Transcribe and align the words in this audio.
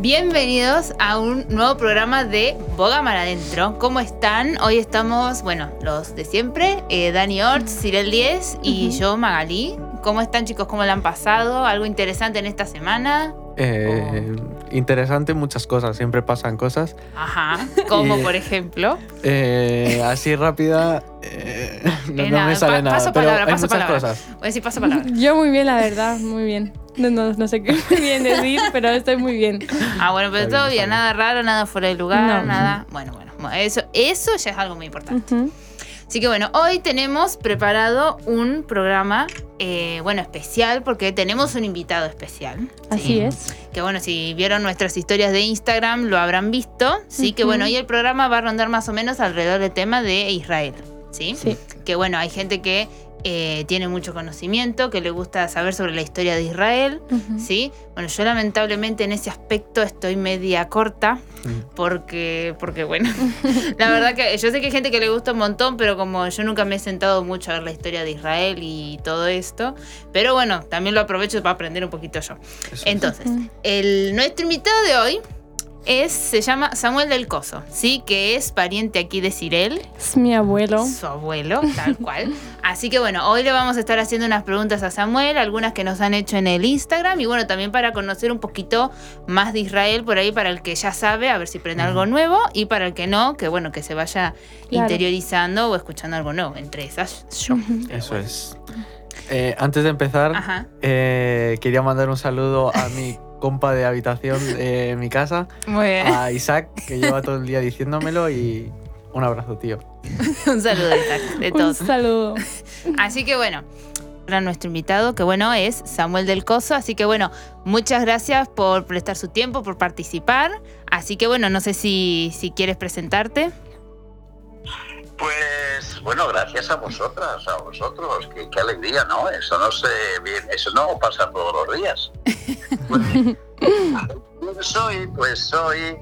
Bienvenidos 0.00 0.94
a 0.98 1.18
un 1.18 1.44
nuevo 1.50 1.76
programa 1.76 2.24
de 2.24 2.56
Boga 2.74 3.02
Mar 3.02 3.18
Adentro. 3.18 3.78
¿Cómo 3.78 4.00
están? 4.00 4.56
Hoy 4.62 4.78
estamos, 4.78 5.42
bueno, 5.42 5.68
los 5.82 6.16
de 6.16 6.24
siempre, 6.24 6.82
eh, 6.88 7.12
Dani 7.12 7.42
Orts, 7.42 7.80
Cyril 7.82 8.10
Diez 8.10 8.56
y 8.62 8.90
yo, 8.98 9.18
Magalí. 9.18 9.76
¿Cómo 10.02 10.22
están 10.22 10.46
chicos? 10.46 10.66
¿Cómo 10.68 10.84
le 10.84 10.90
han 10.90 11.02
pasado? 11.02 11.66
¿Algo 11.66 11.84
interesante 11.84 12.38
en 12.38 12.46
esta 12.46 12.64
semana? 12.64 13.34
Eh, 13.58 14.34
interesante 14.70 15.34
muchas 15.34 15.66
cosas, 15.66 15.98
siempre 15.98 16.22
pasan 16.22 16.56
cosas. 16.56 16.96
Ajá, 17.14 17.58
como 17.86 18.16
por 18.22 18.34
ejemplo. 18.36 18.96
Eh, 19.22 20.00
así 20.02 20.34
rápida, 20.34 21.02
eh, 21.20 21.82
no, 22.30 22.46
me 22.46 22.56
sale 22.56 22.76
pa- 22.76 22.82
nada, 22.82 22.96
paso 22.96 23.12
pero 23.12 23.26
palabra, 23.26 23.44
hay 23.44 23.52
paso 23.52 23.66
muchas 23.66 23.68
palabra. 23.78 23.94
cosas. 23.94 24.24
Voy 24.30 24.42
a 24.44 24.46
decir 24.46 24.62
paso 24.62 24.80
palabra. 24.80 25.04
Yo 25.12 25.36
muy 25.36 25.50
bien, 25.50 25.66
la 25.66 25.76
verdad, 25.76 26.16
muy 26.18 26.44
bien. 26.44 26.72
No, 27.00 27.10
no, 27.10 27.32
no 27.32 27.48
sé 27.48 27.62
qué 27.62 27.72
muy 27.72 28.00
bien 28.00 28.22
decir, 28.22 28.60
pero 28.72 28.88
estoy 28.90 29.16
muy 29.16 29.34
bien. 29.36 29.66
Ah, 29.98 30.12
bueno, 30.12 30.30
pero 30.32 30.48
todo 30.48 30.68
bien, 30.70 30.90
nada 30.90 31.12
raro, 31.12 31.42
nada 31.42 31.66
fuera 31.66 31.88
de 31.88 31.94
lugar, 31.94 32.20
No. 32.22 32.42
nada. 32.44 32.86
Bueno, 32.90 33.12
bueno, 33.12 33.50
eso, 33.52 33.82
eso 33.92 34.32
ya 34.36 34.50
es 34.50 34.58
algo 34.58 34.74
muy 34.76 34.86
importante. 34.86 35.34
Así 36.06 36.18
que 36.18 36.26
bueno, 36.26 36.50
hoy 36.54 36.80
tenemos 36.80 37.36
preparado 37.36 38.16
un 38.26 38.64
programa, 38.66 39.28
eh, 39.60 40.00
bueno, 40.02 40.20
especial, 40.20 40.82
porque 40.82 41.12
tenemos 41.12 41.54
un 41.54 41.64
invitado 41.64 42.06
especial. 42.06 42.68
Así 42.90 43.02
¿sí? 43.02 43.20
es. 43.20 43.54
Que 43.72 43.80
bueno, 43.80 44.00
si 44.00 44.34
vieron 44.34 44.64
nuestras 44.64 44.96
historias 44.96 45.30
de 45.30 45.42
Instagram 45.42 46.06
lo 46.06 46.18
habrán 46.18 46.50
visto. 46.50 46.98
Sí, 47.06 47.32
que 47.32 47.44
bueno, 47.44 47.64
hoy 47.66 47.76
el 47.76 47.86
programa 47.86 48.26
va 48.26 48.38
a 48.38 48.40
rondar 48.40 48.68
más 48.68 48.88
o 48.88 48.92
menos 48.92 49.20
alrededor 49.20 49.60
del 49.60 49.70
tema 49.70 50.02
de 50.02 50.30
Israel. 50.30 50.74
¿Sí? 51.12 51.36
Sí. 51.40 51.56
Que 51.84 51.94
bueno, 51.94 52.18
hay 52.18 52.28
gente 52.28 52.60
que 52.60 52.88
eh, 53.24 53.64
tiene 53.66 53.88
mucho 53.88 54.14
conocimiento, 54.14 54.90
que 54.90 55.00
le 55.00 55.10
gusta 55.10 55.48
saber 55.48 55.74
sobre 55.74 55.94
la 55.94 56.02
historia 56.02 56.34
de 56.34 56.42
Israel. 56.42 57.00
¿Sí? 57.38 57.72
Bueno, 57.94 58.08
yo 58.08 58.24
lamentablemente 58.24 59.04
en 59.04 59.12
ese 59.12 59.30
aspecto 59.30 59.82
estoy 59.82 60.16
media 60.16 60.68
corta 60.68 61.18
Mm. 61.44 61.74
porque, 61.74 62.54
porque 62.58 62.84
bueno, 62.84 63.08
la 63.78 63.90
verdad 63.90 64.14
que 64.14 64.36
yo 64.36 64.50
sé 64.50 64.60
que 64.60 64.66
hay 64.66 64.72
gente 64.72 64.90
que 64.90 65.00
le 65.00 65.08
gusta 65.08 65.32
un 65.32 65.38
montón, 65.38 65.76
pero 65.76 65.96
como 65.96 66.28
yo 66.28 66.44
nunca 66.44 66.64
me 66.64 66.76
he 66.76 66.78
sentado 66.78 67.24
mucho 67.24 67.50
a 67.50 67.54
ver 67.54 67.62
la 67.62 67.72
historia 67.72 68.04
de 68.04 68.10
Israel 68.10 68.58
y 68.60 68.98
todo 69.02 69.26
esto, 69.26 69.74
pero 70.12 70.34
bueno, 70.34 70.62
también 70.64 70.94
lo 70.94 71.00
aprovecho 71.00 71.42
para 71.42 71.54
aprender 71.54 71.84
un 71.84 71.90
poquito 71.90 72.20
yo. 72.20 72.36
Eso. 72.72 72.82
Entonces, 72.86 73.26
el, 73.62 74.14
nuestro 74.14 74.44
invitado 74.44 74.82
de 74.84 74.96
hoy 74.96 75.20
es, 75.86 76.12
se 76.12 76.40
llama 76.42 76.74
Samuel 76.76 77.08
del 77.08 77.26
Coso, 77.26 77.62
¿sí? 77.70 78.02
Que 78.06 78.36
es 78.36 78.52
pariente 78.52 78.98
aquí 78.98 79.20
de 79.20 79.30
Cirel, 79.30 79.80
Es 79.98 80.16
mi 80.16 80.34
abuelo. 80.34 80.84
su 80.86 81.06
abuelo, 81.06 81.60
tal 81.74 81.96
cual. 81.96 82.32
Así 82.62 82.90
que 82.90 82.98
bueno, 82.98 83.28
hoy 83.30 83.42
le 83.42 83.50
vamos 83.52 83.76
a 83.76 83.80
estar 83.80 83.98
haciendo 83.98 84.26
unas 84.26 84.42
preguntas 84.42 84.82
a 84.82 84.90
Samuel, 84.90 85.38
algunas 85.38 85.72
que 85.72 85.82
nos 85.82 86.00
han 86.00 86.12
hecho 86.14 86.36
en 86.36 86.46
el 86.46 86.64
Instagram 86.64 87.18
y 87.20 87.26
bueno, 87.26 87.46
también 87.46 87.72
para 87.72 87.92
conocer 87.92 88.30
un 88.30 88.38
poquito 88.38 88.90
más 89.26 89.52
de 89.54 89.60
Israel 89.60 90.04
por 90.04 90.18
ahí 90.18 90.30
para 90.32 90.50
el 90.50 90.60
que 90.62 90.74
ya 90.74 90.92
sabe, 90.92 91.30
a 91.30 91.38
ver 91.38 91.48
si 91.48 91.58
aprende 91.58 91.82
algo 91.82 92.04
nuevo 92.06 92.38
y 92.52 92.66
para 92.66 92.86
el 92.86 92.94
que 92.94 93.06
no, 93.06 93.36
que 93.36 93.48
bueno, 93.48 93.72
que 93.72 93.82
se 93.82 93.94
vaya 93.94 94.34
Claro. 94.68 94.84
interiorizando 94.84 95.68
o 95.70 95.74
escuchando 95.76 96.16
algo 96.16 96.32
nuevo, 96.32 96.54
entre 96.56 96.84
esas 96.84 97.26
yo. 97.44 97.56
Eso 97.90 98.16
es. 98.16 98.56
Eh, 99.30 99.54
antes 99.58 99.82
de 99.82 99.90
empezar, 99.90 100.66
eh, 100.82 101.56
quería 101.60 101.82
mandar 101.82 102.08
un 102.08 102.16
saludo 102.16 102.70
a 102.74 102.88
mi 102.90 103.16
compa 103.40 103.74
de 103.74 103.84
habitación 103.84 104.38
de 104.56 104.94
mi 104.98 105.08
casa, 105.08 105.48
Muy 105.66 105.86
bien. 105.86 106.06
a 106.06 106.30
Isaac, 106.30 106.68
que 106.86 106.98
lleva 106.98 107.20
todo 107.22 107.36
el 107.36 107.46
día 107.46 107.60
diciéndomelo 107.60 108.30
y 108.30 108.70
un 109.12 109.24
abrazo, 109.24 109.56
tío. 109.58 109.78
un 110.46 110.60
saludo 110.62 110.96
Isaac, 110.96 111.38
de 111.40 111.50
Un 111.52 111.58
todos. 111.58 111.76
saludo. 111.78 112.34
Así 112.98 113.24
que 113.24 113.36
bueno, 113.36 113.64
para 114.26 114.40
nuestro 114.40 114.68
invitado, 114.68 115.14
que 115.16 115.22
bueno, 115.24 115.52
es 115.52 115.82
Samuel 115.84 116.26
del 116.26 116.44
Coso. 116.44 116.74
Así 116.76 116.94
que 116.94 117.04
bueno, 117.04 117.30
muchas 117.64 118.02
gracias 118.02 118.48
por 118.48 118.86
prestar 118.86 119.16
su 119.16 119.26
tiempo, 119.28 119.62
por 119.64 119.76
participar. 119.78 120.52
Así 120.90 121.16
que 121.16 121.26
bueno, 121.26 121.50
no 121.50 121.60
sé 121.60 121.74
si, 121.74 122.32
si 122.36 122.52
quieres 122.52 122.76
presentarte. 122.76 123.50
Pues 125.18 125.34
bueno, 126.02 126.28
gracias 126.28 126.70
a 126.70 126.76
vosotras, 126.76 127.46
a 127.48 127.56
vosotros, 127.56 128.28
qué, 128.34 128.48
qué 128.50 128.60
alegría, 128.60 129.04
¿no? 129.04 129.28
Eso 129.28 129.58
no 129.58 129.70
se 129.70 129.88
bien, 130.22 130.46
eso 130.50 130.70
no 130.72 130.98
pasa 130.98 131.30
todos 131.30 131.66
los 131.66 131.76
días. 131.76 132.10
Pues, 132.88 133.02
¿quién 133.58 134.62
soy? 134.62 135.06
Pues 135.08 135.38
soy 135.38 135.98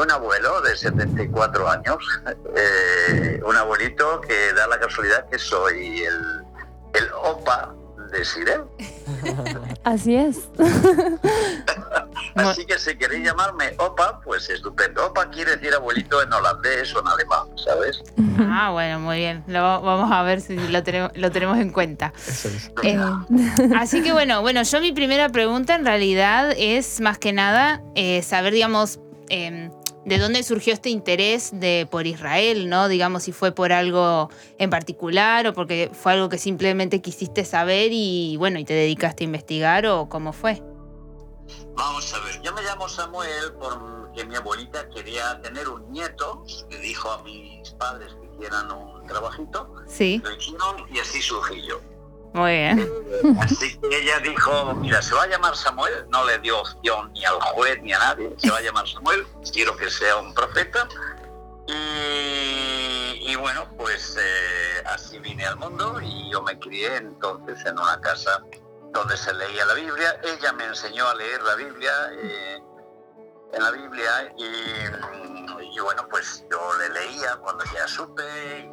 un 0.00 0.10
abuelo 0.10 0.60
de 0.60 0.76
74 0.76 1.68
años, 1.68 2.04
eh, 2.54 3.40
un 3.44 3.56
abuelito 3.56 4.20
que 4.20 4.52
da 4.52 4.66
la 4.66 4.78
casualidad 4.78 5.28
que 5.28 5.38
soy 5.38 6.02
el, 6.02 6.44
el 6.94 7.12
opa 7.14 7.74
de 8.10 8.24
Sirel. 8.24 8.62
Así 9.84 10.14
es. 10.14 10.48
Así 12.34 12.64
que 12.64 12.78
si 12.78 12.96
queréis 12.96 13.24
llamarme 13.24 13.74
opa, 13.78 14.20
pues 14.20 14.48
estupendo. 14.50 15.06
Opa 15.06 15.28
quiere 15.30 15.56
decir 15.56 15.74
abuelito 15.74 16.22
en 16.22 16.32
holandés 16.32 16.94
o 16.94 17.00
en 17.00 17.08
alemán, 17.08 17.48
¿sabes? 17.56 18.02
Ah, 18.38 18.70
bueno, 18.72 19.00
muy 19.00 19.18
bien. 19.18 19.44
Lo, 19.46 19.60
vamos 19.62 20.10
a 20.12 20.22
ver 20.22 20.40
si 20.40 20.56
lo 20.56 20.82
tenemos, 20.82 21.10
lo 21.14 21.30
tenemos 21.30 21.58
en 21.58 21.70
cuenta. 21.70 22.12
Eso 22.26 22.48
es. 22.48 22.70
Eh, 22.82 22.98
así 23.76 24.02
que 24.02 24.12
bueno, 24.12 24.42
bueno, 24.42 24.62
yo 24.62 24.80
mi 24.80 24.92
primera 24.92 25.28
pregunta 25.28 25.74
en 25.74 25.84
realidad 25.84 26.52
es 26.56 27.00
más 27.00 27.18
que 27.18 27.32
nada 27.32 27.82
eh, 27.94 28.22
saber, 28.22 28.52
digamos, 28.52 29.00
eh, 29.28 29.70
de 30.04 30.18
dónde 30.18 30.42
surgió 30.42 30.72
este 30.72 30.90
interés 30.90 31.50
de 31.52 31.86
por 31.90 32.06
Israel, 32.06 32.68
¿no? 32.68 32.88
Digamos, 32.88 33.24
si 33.24 33.32
fue 33.32 33.52
por 33.52 33.72
algo 33.72 34.30
en 34.58 34.70
particular 34.70 35.46
o 35.46 35.52
porque 35.52 35.90
fue 35.92 36.12
algo 36.12 36.28
que 36.28 36.38
simplemente 36.38 37.00
quisiste 37.02 37.44
saber 37.44 37.90
y 37.92 38.36
bueno, 38.36 38.58
y 38.58 38.64
te 38.64 38.74
dedicaste 38.74 39.24
a 39.24 39.26
investigar 39.26 39.86
o 39.86 40.08
cómo 40.08 40.32
fue. 40.32 40.62
Vamos 41.74 42.12
a 42.14 42.20
ver, 42.20 42.40
yo 42.42 42.52
me 42.52 42.62
llamo 42.62 42.88
Samuel 42.88 43.52
porque 43.58 44.24
mi 44.24 44.36
abuelita 44.36 44.88
quería 44.90 45.40
tener 45.40 45.68
un 45.68 45.90
nieto, 45.90 46.44
le 46.70 46.78
dijo 46.78 47.10
a 47.10 47.22
mis 47.22 47.70
padres 47.70 48.14
que 48.20 48.34
hicieran 48.34 48.70
un 48.70 49.06
trabajito, 49.06 49.74
Sí, 49.86 50.20
lo 50.22 50.32
hicieron 50.32 50.86
y 50.92 50.98
así 50.98 51.20
surgí 51.20 51.66
yo. 51.66 51.80
Muy 52.32 52.52
bien. 52.52 52.88
Así 53.40 53.78
que 53.78 54.02
ella 54.02 54.18
dijo, 54.20 54.74
mira, 54.74 55.02
se 55.02 55.14
va 55.14 55.24
a 55.24 55.26
llamar 55.26 55.56
Samuel, 55.56 56.06
no 56.10 56.24
le 56.24 56.38
dio 56.38 56.60
opción 56.60 57.12
ni 57.12 57.24
al 57.24 57.40
juez 57.40 57.82
ni 57.82 57.92
a 57.92 57.98
nadie, 57.98 58.32
se 58.38 58.50
va 58.50 58.58
a 58.58 58.60
llamar 58.60 58.88
Samuel, 58.88 59.26
quiero 59.52 59.76
que 59.76 59.90
sea 59.90 60.16
un 60.16 60.32
profeta. 60.34 60.88
Y, 61.66 63.36
bueno, 63.36 63.68
pues 63.76 64.16
eh, 64.20 64.82
así 64.86 65.18
vine 65.20 65.46
al 65.46 65.56
mundo 65.56 66.00
y 66.02 66.30
yo 66.30 66.42
me 66.42 66.58
crié 66.58 66.96
entonces 66.96 67.64
en 67.64 67.78
una 67.78 68.00
casa 68.00 68.42
donde 68.92 69.16
se 69.16 69.32
leía 69.34 69.64
la 69.66 69.74
Biblia. 69.74 70.20
Ella 70.24 70.52
me 70.52 70.64
enseñó 70.64 71.06
a 71.08 71.14
leer 71.14 71.40
la 71.42 71.54
Biblia 71.54 71.92
eh, 72.12 72.58
en 73.52 73.62
la 73.62 73.70
Biblia 73.70 74.34
y, 74.36 75.76
y 75.76 75.80
bueno, 75.80 76.06
pues 76.10 76.44
yo 76.50 76.60
le 76.78 76.88
leía 76.90 77.36
cuando 77.36 77.64
ya 77.72 77.86
supe 77.86 78.68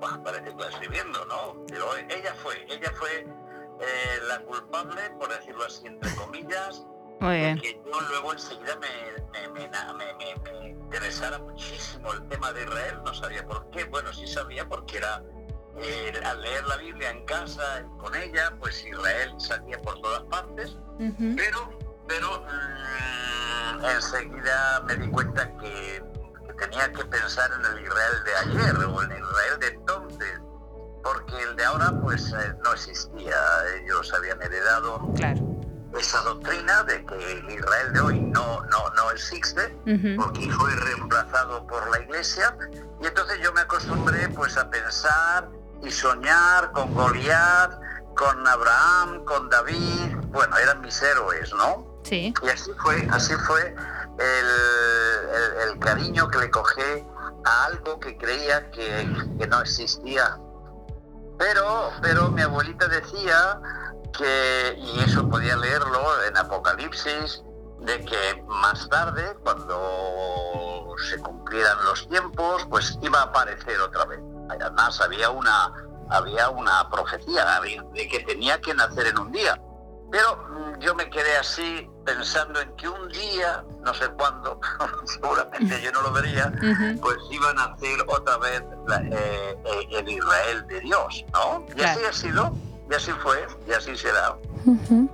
bah, 0.00 0.20
parece 0.22 0.54
que 0.54 0.88
viendo, 0.88 1.24
¿no? 1.26 1.64
Pero 1.68 1.96
ella 1.96 2.34
fue, 2.42 2.66
ella 2.68 2.92
fue 2.94 3.20
eh, 3.20 4.20
la 4.28 4.40
culpable, 4.40 5.10
por 5.18 5.28
decirlo 5.28 5.64
así, 5.64 5.86
entre 5.86 6.14
comillas, 6.14 6.84
que 7.20 7.80
yo 7.84 8.00
luego 8.08 8.32
enseguida 8.32 8.76
me, 8.76 8.88
interesara 10.68 11.38
muchísimo 11.38 12.12
el 12.12 12.26
tema 12.28 12.52
de 12.52 12.62
Israel, 12.62 13.00
no 13.04 13.12
sabía 13.12 13.46
por 13.46 13.68
qué, 13.70 13.84
bueno, 13.84 14.12
sí 14.12 14.26
sabía 14.26 14.68
porque 14.68 14.98
era 14.98 15.22
eh, 15.76 16.12
al 16.24 16.40
leer 16.40 16.64
la 16.66 16.76
Biblia 16.76 17.10
en 17.10 17.24
casa 17.24 17.84
con 17.98 18.14
ella, 18.14 18.54
pues 18.58 18.84
Israel 18.84 19.34
salía 19.38 19.80
por 19.82 20.00
todas 20.00 20.22
partes, 20.24 20.76
pero, 21.36 21.78
pero 22.06 22.40
mm, 22.42 23.84
enseguida 23.84 24.80
me 24.86 24.96
di 24.96 25.08
cuenta 25.10 25.56
que 25.58 26.02
tenía 26.58 26.92
que 26.92 27.04
pensar 27.04 27.50
en 27.52 27.64
el 27.76 27.84
Israel 27.84 28.24
de 28.24 28.34
ayer 28.36 28.76
o 28.84 29.02
en 29.02 29.12
el 29.12 29.18
Israel 29.22 29.58
de 29.60 29.66
entonces, 29.68 30.40
porque 31.02 31.42
el 31.42 31.56
de 31.56 31.64
ahora 31.64 31.92
pues 32.02 32.32
eh, 32.32 32.54
no 32.64 32.72
existía, 32.72 33.36
ellos 33.82 34.12
habían 34.14 34.40
heredado 34.42 35.00
Claro. 35.16 35.40
esa 35.98 36.20
doctrina 36.22 36.82
de 36.84 37.04
que 37.06 37.32
el 37.32 37.50
Israel 37.50 37.92
de 37.92 38.00
hoy 38.00 38.20
no, 38.20 38.62
no, 38.64 38.90
no 38.96 39.10
existe 39.12 39.74
Ujú. 39.86 40.22
porque 40.22 40.50
fue 40.50 40.74
reemplazado 40.74 41.66
por 41.66 41.88
la 41.90 42.00
iglesia 42.00 42.56
y 43.00 43.06
entonces 43.06 43.38
yo 43.42 43.52
me 43.52 43.60
acostumbré 43.62 44.28
pues 44.30 44.56
a 44.56 44.68
pensar 44.68 45.48
y 45.82 45.90
soñar 45.92 46.72
con 46.72 46.92
Goliat, 46.92 47.72
con 48.16 48.46
Abraham, 48.46 49.24
con 49.24 49.48
David, 49.48 50.16
bueno, 50.30 50.56
eran 50.58 50.80
mis 50.80 51.00
héroes, 51.00 51.52
¿no? 51.54 51.86
Sí. 52.02 52.34
Y 52.42 52.48
así 52.48 52.72
fue, 52.82 53.06
así 53.12 53.34
fue 53.46 53.76
el, 54.18 55.78
cariño 55.80 56.28
que 56.28 56.38
le 56.38 56.50
cogí 56.50 57.06
a 57.44 57.64
algo 57.66 58.00
que 58.00 58.16
creía 58.16 58.70
que, 58.70 59.08
que 59.38 59.46
no 59.46 59.60
existía. 59.60 60.38
Pero, 61.38 61.92
pero 62.02 62.28
mi 62.30 62.42
abuelita 62.42 62.88
decía 62.88 63.60
que, 64.16 64.76
y 64.76 65.00
eso 65.04 65.28
podía 65.28 65.56
leerlo 65.56 66.24
en 66.24 66.36
Apocalipsis, 66.36 67.44
de 67.80 68.04
que 68.04 68.42
más 68.48 68.88
tarde, 68.88 69.36
cuando 69.44 70.94
se 71.08 71.18
cumplieran 71.18 71.76
los 71.84 72.08
tiempos, 72.08 72.66
pues 72.68 72.98
iba 73.02 73.20
a 73.20 73.24
aparecer 73.24 73.80
otra 73.80 74.04
vez. 74.06 74.20
Además 74.50 75.00
había 75.00 75.30
una, 75.30 75.72
había 76.10 76.50
una 76.50 76.88
profecía 76.90 77.44
de 77.92 78.08
que 78.08 78.20
tenía 78.20 78.60
que 78.60 78.74
nacer 78.74 79.06
en 79.06 79.18
un 79.18 79.32
día. 79.32 79.60
Pero 80.10 80.78
yo 80.80 80.94
me 80.94 81.10
quedé 81.10 81.36
así 81.38 81.86
pensando 82.04 82.60
en 82.60 82.70
que 82.76 82.88
un 82.88 83.08
día, 83.08 83.62
no 83.84 83.92
sé 83.92 84.06
cuándo, 84.18 84.58
seguramente 85.04 85.80
yo 85.82 85.92
no 85.92 86.00
lo 86.02 86.12
vería, 86.12 86.50
pues 87.02 87.16
iban 87.30 87.58
a 87.58 87.64
hacer 87.64 87.98
otra 88.06 88.38
vez 88.38 88.62
la- 88.86 89.02
eh, 89.02 89.56
eh, 89.64 89.88
el 89.98 90.08
Israel 90.08 90.66
de 90.68 90.80
Dios, 90.80 91.24
¿no? 91.34 91.64
Y 91.76 91.82
así 91.82 92.00
ha 92.08 92.12
sido, 92.12 92.52
y 92.90 92.94
así 92.94 93.10
fue, 93.22 93.46
y 93.68 93.72
así 93.72 93.94
será. 93.96 94.34
Ujú. 94.64 95.08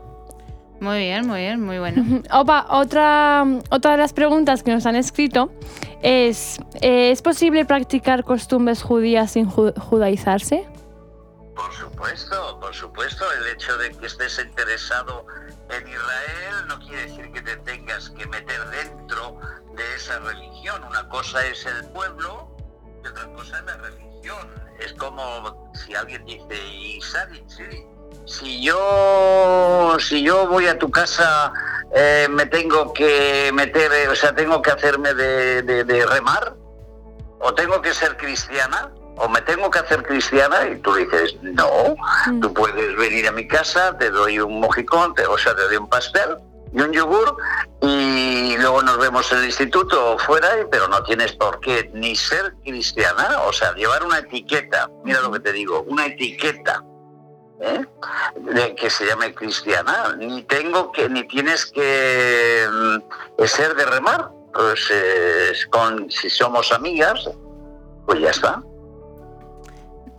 Muy 0.80 0.98
bien, 0.98 1.26
muy 1.26 1.40
bien, 1.40 1.60
muy 1.60 1.78
bueno. 1.78 2.22
Opa, 2.32 2.66
otra, 2.68 3.44
otra 3.70 3.92
de 3.92 3.96
las 3.96 4.12
preguntas 4.12 4.62
que 4.62 4.72
nos 4.72 4.84
han 4.86 4.96
escrito 4.96 5.50
es, 6.02 6.58
eh, 6.82 7.10
¿es 7.10 7.22
posible 7.22 7.64
practicar 7.64 8.22
costumbres 8.22 8.82
judías 8.82 9.30
sin 9.32 9.50
ju- 9.50 9.72
judaizarse? 9.80 10.68
Por 11.54 11.72
supuesto, 11.72 12.58
por 12.60 12.74
supuesto, 12.74 13.24
el 13.32 13.46
hecho 13.48 13.76
de 13.78 13.90
que 13.92 14.06
estés 14.06 14.38
interesado 14.38 15.24
en 15.70 15.86
Israel 15.88 16.66
no 16.66 16.78
quiere 16.80 17.02
decir 17.06 17.32
que 17.32 17.42
te 17.42 17.56
tengas 17.58 18.10
que 18.10 18.26
meter 18.26 18.64
dentro 18.70 19.38
de 19.76 19.94
esa 19.94 20.18
religión. 20.18 20.82
Una 20.84 21.08
cosa 21.08 21.44
es 21.46 21.64
el 21.66 21.84
pueblo 21.90 22.56
y 23.04 23.08
otra 23.08 23.32
cosa 23.34 23.58
es 23.58 23.64
la 23.66 23.76
religión. 23.76 24.54
Es 24.80 24.92
como 24.94 25.72
si 25.74 25.94
alguien 25.94 26.24
dice, 26.24 26.56
y 26.66 27.00
sí, 27.02 27.86
si 28.26 28.62
yo, 28.64 29.96
si 30.00 30.22
yo 30.24 30.48
voy 30.48 30.66
a 30.66 30.78
tu 30.78 30.90
casa, 30.90 31.52
eh, 31.94 32.26
me 32.30 32.46
tengo 32.46 32.92
que 32.92 33.50
meter, 33.54 33.92
eh, 33.92 34.08
o 34.08 34.16
sea, 34.16 34.34
tengo 34.34 34.60
que 34.60 34.70
hacerme 34.72 35.14
de- 35.14 35.62
de 35.62 36.06
remar, 36.06 36.56
o 37.40 37.54
tengo 37.54 37.80
que 37.82 37.94
ser 37.94 38.16
cristiana, 38.16 38.92
o 39.16 39.28
me 39.28 39.40
tengo 39.42 39.70
que 39.70 39.78
hacer 39.78 40.02
cristiana, 40.02 40.66
y 40.68 40.76
tú 40.80 40.94
dices, 40.94 41.36
no, 41.42 41.68
Mm. 42.26 42.40
tú 42.40 42.52
puedes 42.52 42.96
venir 42.96 43.28
a 43.28 43.32
mi 43.32 43.46
casa, 43.46 43.96
te 43.98 44.10
doy 44.10 44.38
un 44.40 44.60
mojicón, 44.60 45.14
te- 45.14 45.26
o 45.26 45.38
sea, 45.38 45.54
te 45.54 45.62
doy 45.62 45.76
un 45.76 45.88
pastel 45.88 46.36
y 46.72 46.80
un 46.80 46.92
yogur, 46.92 47.36
y 47.82 48.56
luego 48.58 48.82
nos 48.82 48.98
vemos 48.98 49.30
en 49.32 49.38
el 49.38 49.44
instituto 49.44 50.14
o 50.14 50.18
fuera, 50.18 50.48
pero 50.70 50.88
no 50.88 51.02
tienes 51.04 51.32
por 51.34 51.60
qué 51.60 51.90
ni 51.94 52.16
ser 52.16 52.54
cristiana, 52.64 53.42
o 53.46 53.52
sea, 53.52 53.72
llevar 53.74 54.04
una 54.04 54.18
etiqueta, 54.18 54.90
mira 55.04 55.20
lo 55.20 55.30
que 55.30 55.40
te 55.40 55.52
digo, 55.52 55.82
una 55.88 56.06
etiqueta. 56.06 56.82
¿eh? 57.60 57.86
de 58.40 58.74
que 58.74 58.90
se 58.90 59.06
llame 59.06 59.32
cristiana, 59.32 60.16
ni 60.18 60.42
tengo 60.42 60.90
que, 60.92 61.08
ni 61.08 61.22
tienes 61.28 61.64
que 61.66 62.66
mm, 63.38 63.44
ser 63.44 63.74
de 63.76 63.84
remar, 63.86 64.28
pues 64.52 64.88
eh, 64.90 65.52
con, 65.70 66.10
si 66.10 66.28
somos 66.28 66.72
amigas, 66.72 67.30
pues 68.06 68.20
ya 68.20 68.30
está. 68.30 68.60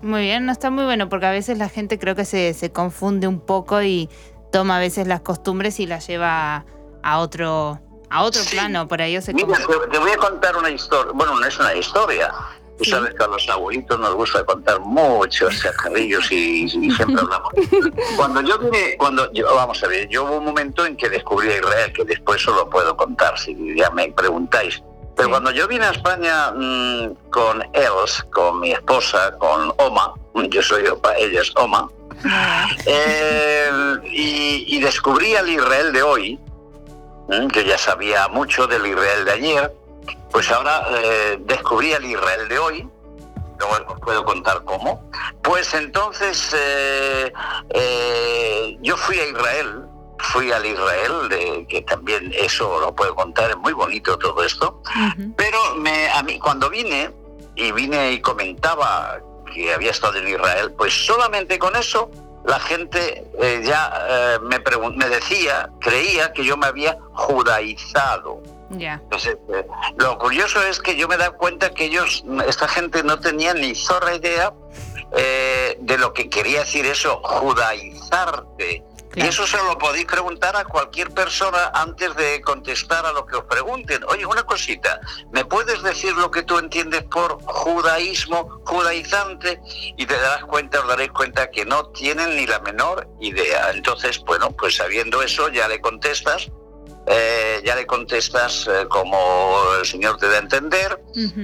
Muy 0.06 0.22
bien, 0.22 0.46
no 0.46 0.52
está 0.52 0.70
muy 0.70 0.84
bueno 0.84 1.10
porque 1.10 1.26
a 1.26 1.32
veces 1.32 1.58
la 1.58 1.68
gente 1.68 1.98
creo 1.98 2.14
que 2.16 2.26
se, 2.26 2.54
se 2.54 2.72
confunde 2.72 3.28
un 3.28 3.40
poco 3.40 3.82
y 3.82 4.08
toma 4.52 4.78
a 4.78 4.80
veces 4.80 5.08
las 5.08 5.22
costumbres 5.22 5.80
y 5.80 5.88
las 5.88 6.06
lleva 6.06 6.58
a, 6.58 6.66
a 7.02 7.18
otro 7.20 7.80
a 8.12 8.22
otro 8.24 8.44
Sí. 8.44 8.52
plano, 8.56 8.88
por 8.88 9.02
ahí 9.02 9.20
se 9.20 9.34
Mira, 9.34 9.58
te, 9.58 9.90
te 9.92 9.98
voy 9.98 10.12
a 10.12 10.18
contar 10.18 10.56
una 10.56 10.70
historia. 10.70 11.12
Bueno, 11.16 11.40
no 11.40 11.46
es 11.48 11.58
una 11.58 11.74
historia. 11.74 12.32
Tú 12.78 12.84
Sí. 12.84 12.92
sabes 12.92 13.16
que 13.16 13.24
a 13.24 13.28
los 13.28 13.50
abuelitos 13.50 14.00
nos 14.00 14.14
gusta 14.14 14.44
contar 14.44 14.80
muchos 14.82 15.60
chacarrillos 15.60 16.32
y, 16.32 16.66
y 16.66 16.70
siempre 16.92 17.20
hablamos. 17.22 17.50
Cuando 18.16 18.42
yo 18.42 18.60
vine, 18.60 18.96
cuando 18.98 19.32
yo, 19.34 19.48
vamos 19.56 19.82
a 19.84 19.88
ver, 19.88 20.08
yo 20.10 20.24
hubo 20.26 20.38
un 20.38 20.46
momento 20.46 20.86
en 20.86 20.96
que 20.98 21.10
descubrí 21.10 21.50
a 21.50 21.58
Israel, 21.58 21.94
que 21.94 22.04
después 22.04 22.42
solo 22.44 22.70
puedo 22.70 22.96
contar 22.96 23.40
si 23.40 23.56
ya 23.76 23.90
me 23.90 24.12
preguntáis. 24.12 24.84
Pero 25.16 25.30
cuando 25.30 25.52
yo 25.52 25.68
vine 25.68 25.86
a 25.86 25.92
España 25.92 26.52
mm, 26.52 27.30
con 27.30 27.64
Els, 27.74 28.26
con 28.32 28.60
mi 28.60 28.72
esposa, 28.72 29.36
con 29.38 29.74
Oma, 29.78 30.14
yo 30.50 30.62
soy 30.62 30.86
Opa, 30.88 31.16
ella 31.16 31.42
es 31.42 31.54
Oma, 31.56 31.90
eh, 32.86 33.70
y, 34.12 34.66
y 34.76 34.80
descubrí 34.80 35.36
al 35.36 35.50
Israel 35.50 35.94
de 35.94 36.04
hoy, 36.04 36.40
¿m? 37.30 37.48
que 37.48 37.64
ya 37.64 37.78
sabía 37.78 38.28
mucho 38.28 38.68
del 38.68 38.86
Israel 38.86 39.26
de 39.26 39.32
ayer, 39.32 39.74
pues 40.32 40.52
ahora 40.52 40.86
eh, 40.92 41.38
descubrí 41.42 41.94
al 41.94 42.04
Israel 42.04 42.48
de 42.50 42.60
hoy, 42.60 42.90
luego 43.58 43.94
os 43.94 44.00
puedo 44.02 44.26
contar 44.26 44.64
cómo. 44.66 45.10
Pues 45.42 45.74
entonces 45.74 46.54
eh, 46.58 47.32
eh, 47.70 48.78
yo 48.82 48.98
fui 48.98 49.18
a 49.20 49.28
Israel, 49.28 49.86
fui 50.20 50.52
al 50.52 50.66
Israel, 50.66 51.30
de, 51.30 51.66
que 51.68 51.82
también 51.82 52.34
eso 52.38 52.80
lo 52.80 52.96
puedo 52.96 53.16
contar, 53.16 53.52
es 53.52 53.58
muy 53.58 53.74
bonito 53.74 54.18
todo 54.18 54.44
esto, 54.44 54.82
pero 55.36 55.76
me, 55.78 56.10
a 56.10 56.24
mí 56.24 56.40
cuando 56.40 56.70
vine 56.70 57.12
y 57.56 57.72
vine 57.72 58.14
y 58.14 58.22
comentaba 58.22 59.20
que 59.54 59.74
había 59.74 59.92
estado 59.92 60.18
en 60.18 60.28
Israel, 60.28 60.74
pues 60.78 60.94
solamente 61.06 61.58
con 61.60 61.76
eso 61.76 62.10
la 62.46 62.60
gente 62.60 63.26
eh, 63.42 63.64
ya 63.66 63.92
eh, 64.08 64.40
me, 64.42 64.60
me 64.96 65.10
decía, 65.10 65.70
creía 65.80 66.32
que 66.34 66.46
yo 66.46 66.58
me 66.58 66.68
había 66.68 66.98
judaizado. 67.14 68.42
Ya, 68.72 69.00
Entonces, 69.04 69.38
eh, 69.54 69.66
lo 69.98 70.18
curioso 70.18 70.62
es 70.64 70.80
que 70.80 70.96
yo 70.96 71.08
me 71.08 71.18
da 71.18 71.32
cuenta 71.32 71.72
que 71.72 71.86
ellos, 71.86 72.24
esta 72.48 72.68
gente 72.68 73.04
no 73.04 73.20
tenía 73.20 73.54
ni 73.54 73.76
zorra 73.76 74.16
idea 74.16 74.54
eh, 75.18 75.78
de 75.80 75.98
lo 75.98 76.14
que 76.14 76.30
quería 76.30 76.60
decir 76.60 76.86
eso, 76.86 77.22
judaizarte. 77.24 78.84
Y 79.16 79.22
eso 79.22 79.48
se 79.48 79.58
lo 79.58 79.78
podéis 79.78 80.06
preguntar 80.06 80.56
a 80.58 80.66
cualquier 80.66 81.10
persona 81.12 81.72
antes 81.74 82.16
de 82.16 82.42
contestar 82.42 83.06
a 83.06 83.14
lo 83.14 83.26
que 83.26 83.38
os 83.38 83.46
pregunten. 83.46 84.04
Oye, 84.10 84.26
una 84.26 84.44
cosita, 84.44 85.00
¿me 85.32 85.46
puedes 85.46 85.82
decir 85.84 86.14
lo 86.18 86.30
que 86.32 86.44
tú 86.44 86.58
entiendes 86.60 87.04
por 87.04 87.42
judaísmo, 87.44 88.62
judaizante? 88.66 89.62
Y 89.98 90.06
te 90.06 90.16
darás 90.18 90.44
cuenta, 90.46 90.80
os 90.82 90.88
daréis 90.88 91.12
cuenta 91.12 91.50
que 91.50 91.66
no 91.66 91.88
tienen 91.90 92.36
ni 92.36 92.46
la 92.46 92.60
menor 92.60 93.08
idea. 93.22 93.72
Entonces, 93.72 94.20
bueno, 94.26 94.52
pues 94.52 94.76
sabiendo 94.76 95.22
eso, 95.22 95.50
ya 95.50 95.68
le 95.68 95.80
contestas, 95.82 96.52
eh, 97.08 97.62
ya 97.64 97.76
le 97.76 97.86
contestas 97.86 98.68
eh, 98.68 98.88
como 98.90 99.58
el 99.80 99.86
Señor 99.86 100.18
te 100.18 100.28
da 100.28 100.36
a 100.38 100.40
entender, 100.40 101.00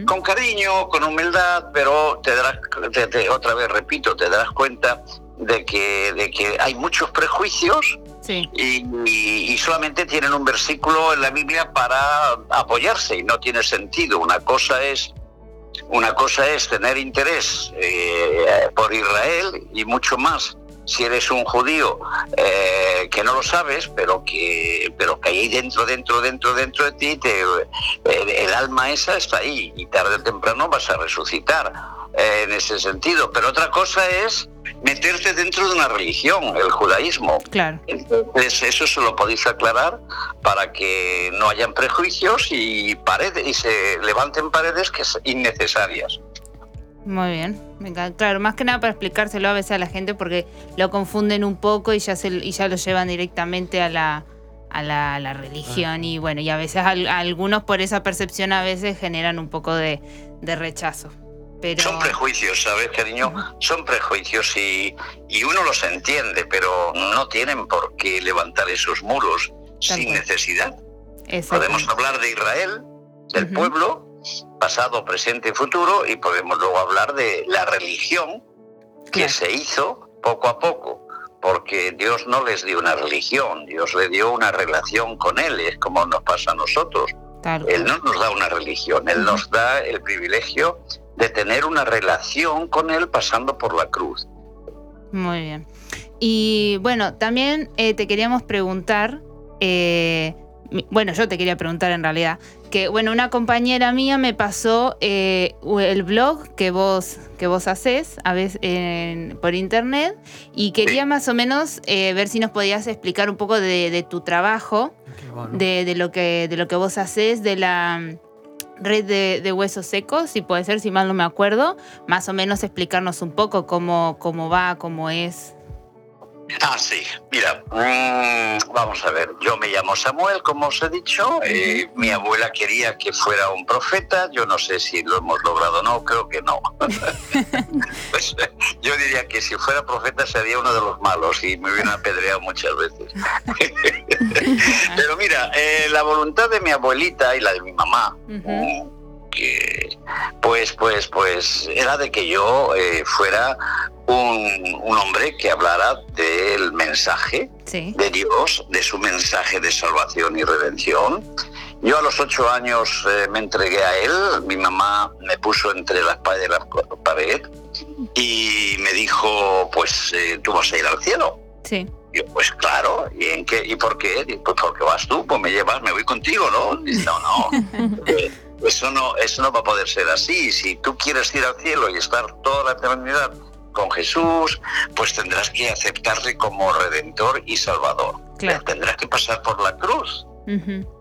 con 0.06 0.22
cariño, 0.22 0.90
con 0.90 1.04
humildad, 1.04 1.66
pero 1.74 2.20
te 2.24 2.36
darás, 2.36 2.60
te- 2.92 3.08
te- 3.08 3.30
otra 3.30 3.54
vez 3.54 3.70
repito, 3.70 4.16
te 4.16 4.28
darás 4.30 4.52
cuenta 4.52 5.04
de 5.42 5.66
que, 5.66 6.14
de 6.14 6.30
que 6.32 6.58
hay 6.60 6.76
muchos 6.76 7.10
prejuicios 7.12 8.00
Sí, 8.22 8.48
y, 8.54 8.86
y- 9.06 9.52
y 9.54 9.58
solamente 9.58 10.06
tienen 10.06 10.32
un 10.34 10.46
versículo 10.46 11.14
en 11.14 11.22
la 11.22 11.32
Biblia 11.32 11.74
para 11.74 12.34
apoyarse 12.52 13.18
y 13.18 13.24
no 13.24 13.40
tiene 13.40 13.64
sentido. 13.64 14.20
Una 14.20 14.40
cosa 14.40 14.82
es 14.84 15.14
una 15.90 16.14
cosa 16.14 16.48
es 16.50 16.68
tener 16.68 16.98
interés 16.98 17.72
eh, 17.76 18.46
por 18.76 18.94
Israel 18.94 19.68
y 19.74 19.84
mucho 19.86 20.18
más 20.18 20.56
si 20.86 21.04
eres 21.04 21.30
un 21.32 21.44
judío 21.46 22.00
eh, 22.38 23.08
que 23.12 23.24
no 23.24 23.34
lo 23.34 23.44
sabes, 23.44 23.88
pero 23.96 24.24
que 24.26 24.94
pero 24.98 25.20
que 25.20 25.30
ahí 25.30 25.48
dentro, 25.48 25.86
dentro, 25.86 26.22
dentro, 26.22 26.54
dentro 26.54 26.86
de 26.86 26.92
ti 26.94 27.18
te- 27.18 27.42
el, 27.42 28.30
el 28.30 28.54
alma 28.54 28.90
esa 28.92 29.18
está 29.18 29.38
ahí 29.38 29.74
y 29.76 29.86
tarde 29.88 30.16
o 30.16 30.24
temprano 30.24 30.68
vas 30.70 30.90
a 30.90 30.98
resucitar 30.98 31.72
eh, 32.18 32.44
en 32.44 32.52
ese 32.54 32.80
sentido. 32.80 33.32
Pero 33.32 33.50
otra 33.50 33.70
cosa 33.72 34.08
es 34.10 34.50
meterte 34.84 35.34
dentro 35.34 35.68
de 35.68 35.76
una 35.76 35.88
religión, 35.88 36.56
el 36.58 36.70
judaísmo. 36.72 37.38
claro. 37.52 37.80
Entonces 37.88 38.62
eso 38.64 38.88
se 38.88 39.00
lo 39.02 39.16
podéis 39.16 39.46
aclarar 39.48 40.00
para 40.42 40.72
que 40.72 41.30
no 41.34 41.50
hayan 41.50 41.74
prejuicios 41.74 42.48
y 42.52 42.96
paredes 42.96 43.46
y 43.48 43.54
se 43.54 44.00
levanten 44.00 44.50
paredes 44.52 44.90
que 44.92 45.04
es 45.04 45.18
innecesarias. 45.24 46.20
Muy 47.06 47.32
bien. 47.32 47.60
Venga, 47.80 48.12
claro, 48.12 48.40
más 48.40 48.54
que 48.56 48.64
nada 48.64 48.80
para 48.80 48.92
explicárselo 48.92 49.50
a 49.50 49.54
veces 49.54 49.72
a 49.72 49.78
la 49.80 49.88
gente 49.88 50.14
porque 50.14 50.46
lo 50.78 50.90
confunden 50.92 51.44
un 51.44 51.56
poco 51.56 51.94
y 51.94 52.00
ya 52.00 52.16
se 52.16 52.28
y 52.28 52.52
ya 52.52 52.68
lo 52.68 52.76
llevan 52.76 53.08
directamente 53.08 53.82
a 53.82 53.90
la 53.90 54.26
a 54.70 54.84
la, 54.84 55.16
a 55.16 55.20
la 55.20 55.34
religión 55.34 56.04
y 56.06 56.18
bueno, 56.20 56.40
y 56.42 56.50
a 56.50 56.58
veces 56.58 56.78
al- 56.86 57.08
algunos 57.08 57.64
por 57.64 57.82
esa 57.82 58.04
percepción 58.04 58.54
a 58.54 58.64
veces 58.64 58.98
generan 59.00 59.38
un 59.40 59.50
poco 59.50 59.74
de, 59.76 60.00
de 60.42 60.56
rechazo. 60.56 61.10
Pero 61.62 61.82
Son 61.84 62.00
prejuicios, 62.00 62.62
¿sabes, 62.64 62.88
cariño? 62.96 63.34
Son 63.60 63.84
prejuicios 63.86 64.56
y, 64.58 64.96
y 65.28 65.44
uno 65.44 65.64
los 65.64 65.84
entiende, 65.84 66.46
pero 66.50 66.94
no 66.96 67.28
tienen 67.28 67.68
por 67.68 67.96
qué 67.98 68.22
levantar 68.22 68.70
esos 68.70 69.04
muros 69.04 69.52
sin 69.80 70.14
necesidad. 70.14 70.76
Podemos 71.50 71.88
hablar 71.90 72.20
de 72.20 72.32
Israel, 72.32 72.82
del 73.34 73.52
pueblo, 73.54 74.08
pasado, 74.60 75.04
presente 75.06 75.50
y 75.50 75.54
futuro, 75.54 76.06
y 76.06 76.16
podemos 76.18 76.58
luego 76.60 76.78
hablar 76.78 77.14
de 77.14 77.46
la 77.48 77.66
religión 77.66 78.44
que 79.06 79.26
Claro. 79.26 79.30
se 79.34 79.52
hizo 79.52 80.10
poco 80.22 80.48
a 80.48 80.60
poco, 80.60 81.08
porque 81.42 81.92
Dios 81.92 82.28
no 82.28 82.44
les 82.46 82.64
dio 82.64 82.80
una 82.80 82.96
religión, 82.96 83.66
Dios 83.66 83.94
le 83.96 84.10
dio 84.10 84.32
una 84.32 84.52
relación 84.52 85.18
con 85.18 85.40
Él, 85.40 85.60
es 85.60 85.78
como 85.80 86.06
nos 86.06 86.22
pasa 86.24 86.52
a 86.52 86.56
nosotros. 86.56 87.12
Él 87.68 87.86
no 87.86 87.98
nos 88.00 88.20
da 88.20 88.30
una 88.30 88.50
religión, 88.50 89.10
Él 89.10 89.24
nos 89.24 89.50
da 89.50 89.80
el 89.80 90.00
privilegio 90.02 90.80
de 91.18 91.30
tener 91.30 91.66
una 91.66 91.84
relación 91.84 92.68
con 92.68 92.92
Él 92.92 93.10
pasando 93.10 93.58
por 93.58 93.74
la 93.76 93.90
cruz. 93.90 94.28
Muy 95.12 95.42
bien. 95.42 95.68
Y 96.20 96.78
bueno, 96.82 97.16
también 97.16 97.72
eh, 97.78 97.96
te 97.96 98.08
queríamos 98.08 98.44
preguntar, 98.44 99.22
eh, 99.60 100.36
bueno, 100.90 101.14
yo 101.14 101.28
te 101.28 101.38
quería 101.38 101.58
preguntar 101.58 101.92
en 101.92 102.02
realidad, 102.04 102.40
que 102.70 102.88
bueno, 102.88 103.12
una 103.12 103.30
compañera 103.30 103.92
mía 103.92 104.18
me 104.18 104.34
pasó 104.34 104.96
eh, 105.02 105.54
el 105.82 106.04
blog 106.04 106.56
que 106.56 106.72
vos, 106.72 107.18
que 107.38 107.48
vos 107.48 107.68
haces 107.68 108.16
a 108.24 108.34
veces 108.34 108.60
en- 108.62 109.38
por 109.42 109.54
internet 109.54 110.16
y 110.56 110.72
quería 110.72 111.06
más 111.06 111.28
o 111.28 111.34
menos 111.34 111.82
eh, 111.88 112.14
ver 112.14 112.28
si 112.30 112.40
nos 112.40 112.52
podías 112.52 112.88
explicar 112.88 113.30
un 113.30 113.36
poco 113.38 113.60
de, 113.60 113.90
de 113.92 114.04
tu 114.04 114.22
trabajo, 114.22 114.94
bueno. 115.34 115.58
de, 115.58 115.84
de 115.86 115.96
lo 115.96 116.12
que, 116.12 116.48
de 116.50 116.56
lo 116.58 116.68
que 116.68 116.76
vos 116.78 116.98
haces, 116.98 117.44
de 117.44 117.58
la 117.58 118.00
mm, 118.00 118.84
red 118.84 119.04
de, 119.06 119.42
de 119.44 119.52
huesos 119.52 119.86
secos, 119.86 120.30
si 120.30 120.42
puede 120.42 120.64
ser, 120.64 120.80
si 120.80 120.90
mal 120.90 121.08
no 121.08 121.14
me 121.14 121.24
acuerdo, 121.24 121.76
más 122.08 122.30
o 122.30 122.34
menos 122.34 122.64
explicarnos 122.64 123.22
un 123.22 123.32
poco 123.32 123.68
cómo, 123.68 124.16
cómo 124.20 124.48
va, 124.50 124.78
cómo 124.78 125.10
es. 125.10 125.54
Ah, 126.62 126.78
sí. 126.78 127.04
Mira, 127.32 127.64
mm, 127.72 128.74
vamos 128.74 129.04
a 129.06 129.12
ver. 129.12 129.30
Yo 129.42 129.58
me 129.58 129.68
llamo 129.68 129.96
Samuel, 129.96 130.42
como 130.44 130.68
os 130.68 130.82
he 130.82 130.90
dicho. 130.90 131.40
Eh, 131.44 131.90
mi 131.96 132.10
abuela 132.10 132.52
quería 132.52 132.98
que 132.98 133.14
fuera 133.14 133.50
un 133.52 133.66
profeta. 133.66 134.30
Yo 134.32 134.46
no 134.46 134.58
sé 134.58 134.80
si 134.80 135.04
lo 135.04 135.18
hemos 135.18 135.42
logrado 135.44 135.80
o 135.80 135.84
no. 135.84 136.04
Creo 136.04 136.28
que 136.28 136.42
no. 136.42 136.62
Pues, 138.12 138.36
yo 138.82 138.96
diría 138.98 139.28
que 139.28 139.42
si 139.42 139.56
fuera 139.56 139.86
profeta 139.86 140.26
sería 140.26 140.60
uno 140.60 140.74
de 140.74 140.82
los 140.82 141.00
malos 141.00 141.44
y 141.44 141.58
me 141.58 141.72
hubieran 141.72 141.94
apedreado 141.94 142.42
muchas 142.42 142.76
veces. 142.76 143.14
Pero 144.96 145.18
mira, 145.18 145.52
eh, 145.56 145.88
la 145.90 146.04
voluntad 146.04 146.50
de 146.50 146.60
mi 146.60 146.72
abuelita 146.72 147.36
y 147.36 147.40
la 147.40 147.54
de 147.54 147.62
mi 147.62 147.72
mamá. 147.74 148.18
Que 149.32 149.98
pues 150.42 150.74
pues 150.74 151.08
pues 151.08 151.68
era 151.74 151.98
de 151.98 152.12
que 152.12 152.28
yo 152.28 152.76
eh, 152.76 153.04
fuera 153.06 153.58
un, 154.08 154.80
un 154.84 154.98
hombre 154.98 155.36
que 155.38 155.50
hablara 155.50 155.96
del 156.14 156.74
mensaje 156.74 157.50
Sí. 157.66 157.94
de 157.98 158.10
Dios, 158.10 158.66
de 158.70 158.84
su 158.84 158.98
mensaje 158.98 159.60
de 159.62 159.72
salvación 159.72 160.38
y 160.38 160.44
redención. 160.44 161.24
Yo 161.82 161.98
a 161.98 162.02
los 162.02 162.20
ocho 162.20 162.50
años 162.50 163.06
eh, 163.10 163.28
me 163.32 163.40
entregué 163.40 163.82
a 163.82 163.98
él, 164.00 164.42
mi 164.46 164.58
mamá 164.58 165.12
me 165.22 165.38
puso 165.38 165.72
entre 165.74 166.02
la 166.04 166.12
espada 166.14 166.44
y 166.46 166.48
la 166.50 166.60
pared 167.04 167.42
y 168.16 168.76
me 168.80 168.92
dijo, 168.94 169.70
pues 169.74 170.12
eh, 170.14 170.40
tú 170.44 170.52
vas 170.54 170.72
a 170.74 170.78
ir 170.78 170.86
al 170.86 171.02
cielo. 171.02 171.40
Sí. 171.64 171.88
Yo, 172.14 172.26
pues 172.34 172.52
claro, 172.52 173.10
¿y 173.18 173.26
en 173.28 173.46
qué? 173.46 173.64
¿Y 173.66 173.78
por 173.78 173.98
qué? 173.98 174.26
Pues 174.44 174.58
porque 174.62 174.84
vas 174.84 175.08
tú, 175.08 175.26
pues 175.26 175.40
me 175.40 175.50
llevas, 175.50 175.82
me 175.82 175.94
voy 175.94 176.04
contigo, 176.04 176.52
¿no? 176.52 176.76
Dice, 176.84 177.06
no, 177.06 177.18
no. 177.20 177.50
eh, 178.06 178.31
Eso 178.66 178.92
no, 178.92 179.16
eso 179.18 179.42
no 179.42 179.52
va 179.52 179.60
a 179.60 179.64
poder 179.64 179.88
ser 179.88 180.08
así. 180.10 180.52
Si 180.52 180.76
tú 180.78 180.96
quieres 180.98 181.34
ir 181.34 181.44
al 181.44 181.56
cielo 181.56 181.90
y 181.90 181.98
estar 181.98 182.26
toda 182.42 182.64
la 182.66 182.72
eternidad 182.72 183.32
con 183.72 183.90
Jesús, 183.92 184.60
pues 184.96 185.14
tendrás 185.14 185.50
que 185.50 185.70
aceptarle 185.70 186.38
como 186.38 186.72
redentor 186.74 187.42
y 187.46 187.58
salvador. 187.58 188.16
Claro. 188.38 188.64
Tendrás 188.66 188.98
que 188.98 189.08
pasar 189.08 189.42
por 189.42 189.62
la 189.62 189.76
cruz. 189.78 190.26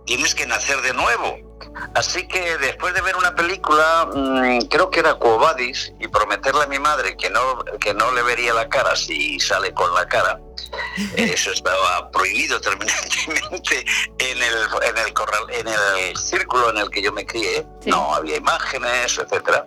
Tienes 0.06 0.34
que 0.34 0.46
nacer 0.46 0.80
de 0.82 0.94
nuevo. 0.94 1.50
Así 1.94 2.26
que 2.26 2.58
después 2.58 2.94
de 2.94 3.00
ver 3.00 3.16
una 3.16 3.34
película, 3.34 4.08
mm, 4.12 4.66
creo 4.68 4.90
que 4.90 5.00
era 5.00 5.14
Cuobadis, 5.14 5.92
y 6.00 6.08
prometerle 6.08 6.62
a 6.64 6.66
mi 6.66 6.78
madre 6.78 7.16
que 7.16 7.30
no, 7.30 7.64
que 7.80 7.94
no 7.94 8.10
le 8.12 8.22
vería 8.22 8.54
la 8.54 8.68
cara 8.68 8.96
si 8.96 9.38
sale 9.40 9.72
con 9.72 9.92
la 9.94 10.06
cara, 10.06 10.40
eso 11.16 11.52
estaba 11.52 12.10
prohibido 12.10 12.60
terminantemente 12.60 13.84
en 14.18 14.42
el, 14.42 14.54
en 14.82 14.98
el, 15.06 15.12
corral, 15.12 15.44
en 15.50 15.68
el 15.68 16.16
círculo 16.16 16.70
en 16.70 16.78
el 16.78 16.90
que 16.90 17.02
yo 17.02 17.12
me 17.12 17.26
crié. 17.26 17.66
Sí. 17.80 17.90
No 17.90 18.14
había 18.14 18.36
imágenes, 18.36 19.18
etcétera. 19.18 19.66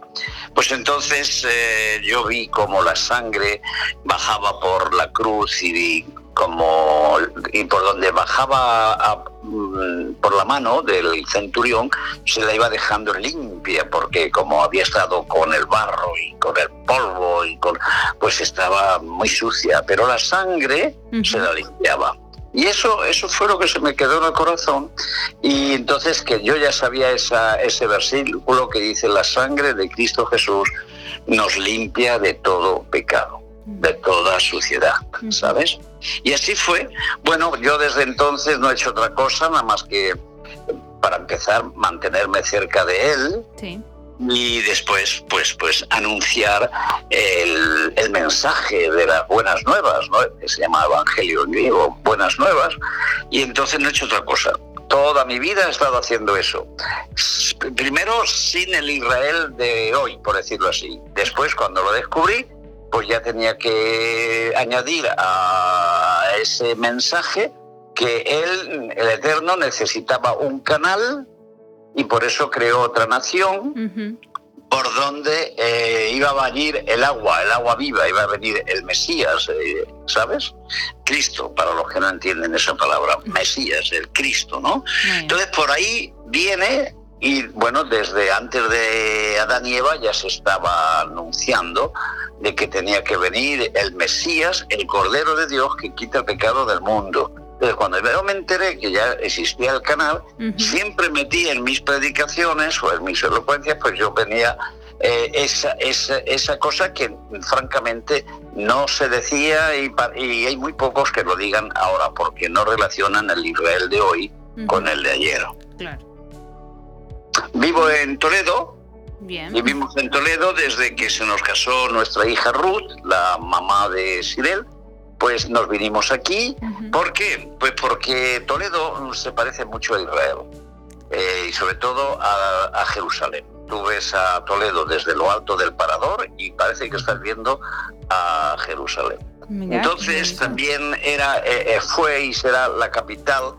Pues 0.55 0.71
entonces 0.71 1.45
eh, 1.47 2.01
yo 2.03 2.25
vi 2.25 2.47
como 2.47 2.81
la 2.81 2.95
sangre 2.95 3.61
bajaba 4.03 4.59
por 4.59 4.93
la 4.93 5.11
cruz 5.11 5.61
y 5.61 5.73
vi 5.73 6.05
como 6.33 7.17
y 7.51 7.63
por 7.65 7.83
donde 7.83 8.11
bajaba 8.11 8.93
a- 8.93 9.23
mm, 9.43 10.13
por 10.21 10.35
la 10.35 10.45
mano 10.45 10.81
del 10.81 11.25
centurión 11.27 11.89
se 12.25 12.41
la 12.41 12.53
iba 12.55 12.69
dejando 12.69 13.13
limpia 13.13 13.89
porque 13.89 14.31
como 14.31 14.63
había 14.63 14.83
estado 14.83 15.23
con 15.27 15.53
el 15.53 15.65
barro 15.65 16.11
y 16.17 16.33
con 16.39 16.57
el 16.57 16.69
polvo 16.85 17.45
y 17.45 17.57
con 17.57 17.77
pues 18.19 18.41
estaba 18.41 18.99
muy 18.99 19.27
sucia 19.29 19.83
pero 19.85 20.07
la 20.07 20.17
sangre 20.17 20.95
se 21.23 21.37
la 21.39 21.53
limpiaba. 21.53 22.17
Y 22.55 22.65
eso 22.67 23.03
eso 23.05 23.27
fue 23.27 23.47
lo 23.47 23.57
que 23.57 23.67
se 23.67 23.79
me 23.79 23.95
quedó 23.95 24.19
en 24.19 24.25
el 24.25 24.33
corazón 24.33 24.91
y 25.41 25.73
entonces 25.73 26.21
que 26.21 26.43
yo 26.43 26.55
ya 26.55 26.71
sabía 26.71 27.09
esa, 27.11 27.55
ese 27.61 27.87
versículo 27.87 28.69
que 28.69 28.79
dice 28.79 29.07
la 29.07 29.23
sangre 29.23 29.73
de 29.73 29.89
Cristo 29.89 30.25
Jesús 30.27 30.69
nos 31.25 31.57
limpia 31.57 32.19
de 32.19 32.33
todo 32.35 32.83
pecado 32.91 33.41
de 33.65 33.93
toda 33.95 34.39
suciedad. 34.39 34.95
¿sabes? 35.29 35.77
Y 36.23 36.33
así 36.33 36.55
fue. 36.55 36.89
Bueno, 37.23 37.55
yo 37.57 37.77
desde 37.77 38.03
entonces 38.03 38.59
no 38.59 38.69
he 38.69 38.73
hecho 38.73 38.89
otra 38.89 39.13
cosa, 39.13 39.49
nada 39.49 39.63
más 39.63 39.83
que, 39.83 40.13
para 41.01 41.17
empezar, 41.17 41.63
mantenerme 41.75 42.43
cerca 42.43 42.85
de 42.85 43.11
él 43.11 43.45
Sí. 43.59 43.81
y 44.19 44.61
después, 44.63 45.23
pues, 45.29 45.53
pues 45.53 45.85
anunciar 45.89 46.69
el, 47.09 47.93
el 47.95 48.09
mensaje 48.11 48.89
de 48.91 49.05
las 49.07 49.27
buenas 49.27 49.63
nuevas, 49.65 50.09
¿no? 50.09 50.17
que 50.39 50.47
se 50.47 50.61
llama 50.61 50.83
Evangelio 50.85 51.43
en 51.45 51.51
griego, 51.51 51.97
buenas 52.03 52.37
nuevas, 52.39 52.73
y 53.31 53.41
entonces 53.41 53.79
no 53.79 53.87
he 53.87 53.91
hecho 53.91 54.05
otra 54.05 54.23
cosa. 54.25 54.51
Toda 54.89 55.25
mi 55.25 55.39
vida 55.39 55.65
he 55.65 55.71
estado 55.71 55.97
haciendo 55.97 56.35
eso. 56.37 56.67
Primero 57.75 58.25
sin 58.27 58.73
el 58.75 58.89
Israel 58.89 59.55
de 59.57 59.95
hoy, 59.95 60.17
por 60.23 60.35
decirlo 60.35 60.69
así. 60.69 60.99
Después, 61.15 61.55
cuando 61.55 61.81
lo 61.81 61.91
descubrí, 61.93 62.45
pues 62.93 63.07
ya 63.07 63.23
tenía 63.23 63.57
que 63.57 64.53
añadir 64.55 65.03
a 65.17 66.25
ese 66.39 66.75
mensaje 66.75 67.51
que 67.95 68.21
él, 68.21 68.93
el 68.95 69.07
Eterno, 69.07 69.57
necesitaba 69.57 70.33
un 70.33 70.59
canal 70.59 71.27
y 71.95 72.03
por 72.03 72.23
eso 72.23 72.51
creó 72.51 72.81
otra 72.81 73.07
nación 73.07 74.19
por 74.69 74.93
donde 74.93 75.55
eh, 75.57 76.11
iba 76.13 76.29
a 76.29 76.51
venir 76.51 76.83
el 76.85 77.03
agua, 77.03 77.41
el 77.41 77.51
agua 77.51 77.75
viva, 77.77 78.07
iba 78.07 78.21
a 78.21 78.27
venir 78.27 78.63
el 78.67 78.83
Mesías, 78.83 79.49
eh, 79.49 79.87
¿sabes? 80.05 80.53
Cristo, 81.03 81.51
para 81.55 81.73
los 81.73 81.91
que 81.91 81.99
no 81.99 82.09
entienden 82.09 82.53
esa 82.53 82.75
palabra, 82.75 83.17
Mesías, 83.25 83.91
el 83.91 84.07
Cristo, 84.09 84.59
¿no? 84.61 84.83
Entonces 85.19 85.47
por 85.47 85.71
ahí 85.71 86.13
viene 86.27 86.95
y 87.23 87.43
bueno, 87.53 87.85
desde 87.85 88.33
antes 88.33 88.69
de 88.69 89.39
Adán 89.39 89.65
y 89.65 89.75
Eva 89.75 89.95
ya 89.95 90.13
se 90.13 90.27
estaba 90.27 90.99
anunciando 90.99 91.93
de 92.41 92.53
que 92.53 92.67
tenía 92.67 93.01
que 93.01 93.15
venir 93.15 93.71
el 93.75 93.95
Mesías, 93.95 94.65
el 94.67 94.85
Cordero 94.85 95.33
de 95.37 95.47
Dios 95.47 95.73
que 95.77 95.95
quita 95.95 96.19
el 96.19 96.25
pecado 96.25 96.65
del 96.65 96.81
mundo. 96.81 97.33
Entonces 97.53 97.75
cuando 97.77 98.01
yo 98.01 98.23
me 98.23 98.33
enteré 98.33 98.77
que 98.77 98.91
ya 98.91 99.13
existía 99.13 99.71
el 99.71 99.81
canal, 99.81 100.21
siempre 100.57 101.09
metí 101.11 101.47
en 101.47 101.63
mis 101.63 101.79
predicaciones 101.79 102.83
o 102.83 102.93
en 102.93 103.05
mis 103.05 103.23
elocuencias, 103.23 103.77
pues 103.79 103.97
yo 103.97 104.11
venía 104.11 104.57
eh, 104.99 105.31
esa, 105.33 105.71
esa, 105.79 106.17
esa 106.25 106.59
cosa 106.59 106.91
que 106.91 107.15
francamente 107.41 108.25
no 108.53 108.85
se 108.89 109.07
decía 109.07 109.73
y, 109.77 109.93
hay 110.45 110.57
muy 110.57 110.73
pocos 110.73 111.09
que 111.09 111.23
lo 111.23 111.37
digan 111.37 111.69
ahora 111.75 112.09
porque 112.13 112.49
no 112.49 112.65
relacionan 112.65 113.29
el 113.29 113.45
Israel 113.45 113.87
de 113.87 114.01
hoy 114.01 114.31
con 114.67 114.89
el 114.89 115.03
de 115.03 115.11
ayer. 115.11 115.45
Claro. 115.77 116.12
Vivo 117.53 117.89
en 117.89 118.17
Toledo, 118.19 118.77
Bien. 119.21 119.53
vivimos 119.53 119.95
en 119.97 120.09
Toledo 120.09 120.53
desde 120.53 120.95
que 120.95 121.09
se 121.09 121.25
nos 121.25 121.41
casó 121.41 121.89
nuestra 121.89 122.27
hija 122.27 122.51
Ruth, 122.51 122.91
la 123.03 123.37
mamá 123.39 123.89
de 123.89 124.21
Sirel, 124.23 124.65
pues 125.19 125.49
nos 125.49 125.69
vinimos 125.69 126.11
aquí. 126.11 126.55
¿Por 126.91 127.13
qué? 127.13 127.49
Pues 127.59 127.71
porque 127.79 128.43
Toledo 128.47 129.13
se 129.13 129.31
parece 129.31 129.63
mucho 129.65 129.95
a 129.95 130.01
Israel 130.01 130.37
eh, 131.11 131.45
y 131.49 131.53
sobre 131.53 131.75
todo 131.75 132.19
a, 132.21 132.65
a 132.73 132.85
Jerusalén. 132.87 133.45
Tú 133.69 133.81
ves 133.83 134.13
a 134.13 134.43
Toledo 134.45 134.83
desde 134.85 135.15
lo 135.15 135.31
alto 135.31 135.55
del 135.55 135.73
parador 135.73 136.27
y 136.37 136.51
parece 136.51 136.89
que 136.89 136.97
estás 136.97 137.21
viendo 137.21 137.59
a 138.09 138.57
Jerusalén. 138.59 139.19
Mirá, 139.47 139.77
Entonces 139.77 140.35
también 140.35 140.93
era, 141.01 141.39
eh, 141.39 141.75
eh, 141.75 141.79
fue 141.81 142.25
y 142.25 142.33
será 142.33 142.67
la 142.67 142.91
capital 142.91 143.55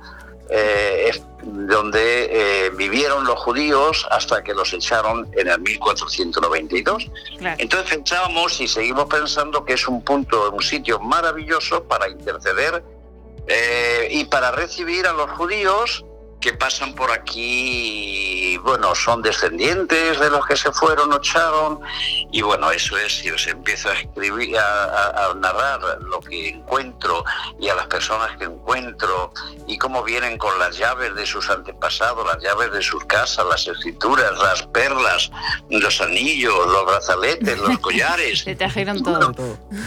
eh, 0.51 1.11
es 1.11 1.23
donde 1.43 2.67
eh, 2.67 2.71
vivieron 2.71 3.25
los 3.25 3.39
judíos 3.41 4.07
hasta 4.11 4.43
que 4.43 4.55
los 4.55 4.73
echaron 4.73 5.29
en 5.33 5.49
el 5.49 5.61
1492. 5.61 7.11
Claro. 7.39 7.57
Entonces 7.59 7.91
pensábamos 7.91 8.61
y 8.61 8.69
seguimos 8.69 9.07
pensando 9.07 9.65
que 9.65 9.75
es 9.75 9.87
un 9.87 10.03
punto, 10.03 10.51
un 10.51 10.63
sitio 10.63 11.01
maravilloso 11.01 11.85
para 11.85 12.09
interceder 12.09 12.83
eh, 13.47 14.09
y 14.11 14.25
para 14.25 14.51
recibir 14.53 15.07
a 15.07 15.13
los 15.13 15.31
judíos 15.33 16.05
que 16.45 16.53
pasan 16.53 16.95
por 16.95 17.11
aquí, 17.11 18.59
bueno, 18.59 18.95
son 18.95 19.23
descendientes 19.23 20.21
de 20.21 20.29
los 20.29 20.45
que 20.45 20.57
se 20.57 20.71
fueron 20.73 21.11
o 21.11 21.17
echaron, 21.17 21.81
y 22.31 22.43
bueno, 22.43 22.71
eso 22.71 22.99
es, 22.99 23.17
si 23.17 23.31
os 23.31 23.47
empiezo 23.47 23.89
a 23.89 23.95
escribir, 23.95 24.55
a, 24.59 25.31
a, 25.31 25.35
narrar 25.37 25.81
lo 26.03 26.21
que 26.21 26.51
encuentro 26.51 27.25
y 27.59 27.71
a 27.71 27.75
las 27.75 27.87
personas 27.87 28.37
que 28.37 28.45
encuentro, 28.45 29.33
y 29.67 29.79
cómo 29.79 30.03
vienen 30.03 30.37
con 30.37 30.59
las 30.59 30.77
llaves 30.77 31.15
de 31.15 31.25
sus 31.25 31.49
antepasados, 31.49 32.27
las 32.27 32.43
llaves 32.43 32.71
de 32.73 32.83
sus 32.83 33.03
casas, 33.07 33.47
las 33.49 33.67
escrituras, 33.67 34.37
las 34.37 34.65
perlas, 34.65 35.31
los 35.71 35.99
anillos, 36.03 36.55
los 36.67 36.85
brazaletes, 36.85 37.59
los 37.59 37.79
collares. 37.81 38.45
Te 38.45 38.55
trajeron 38.55 39.03
todo. 39.03 39.35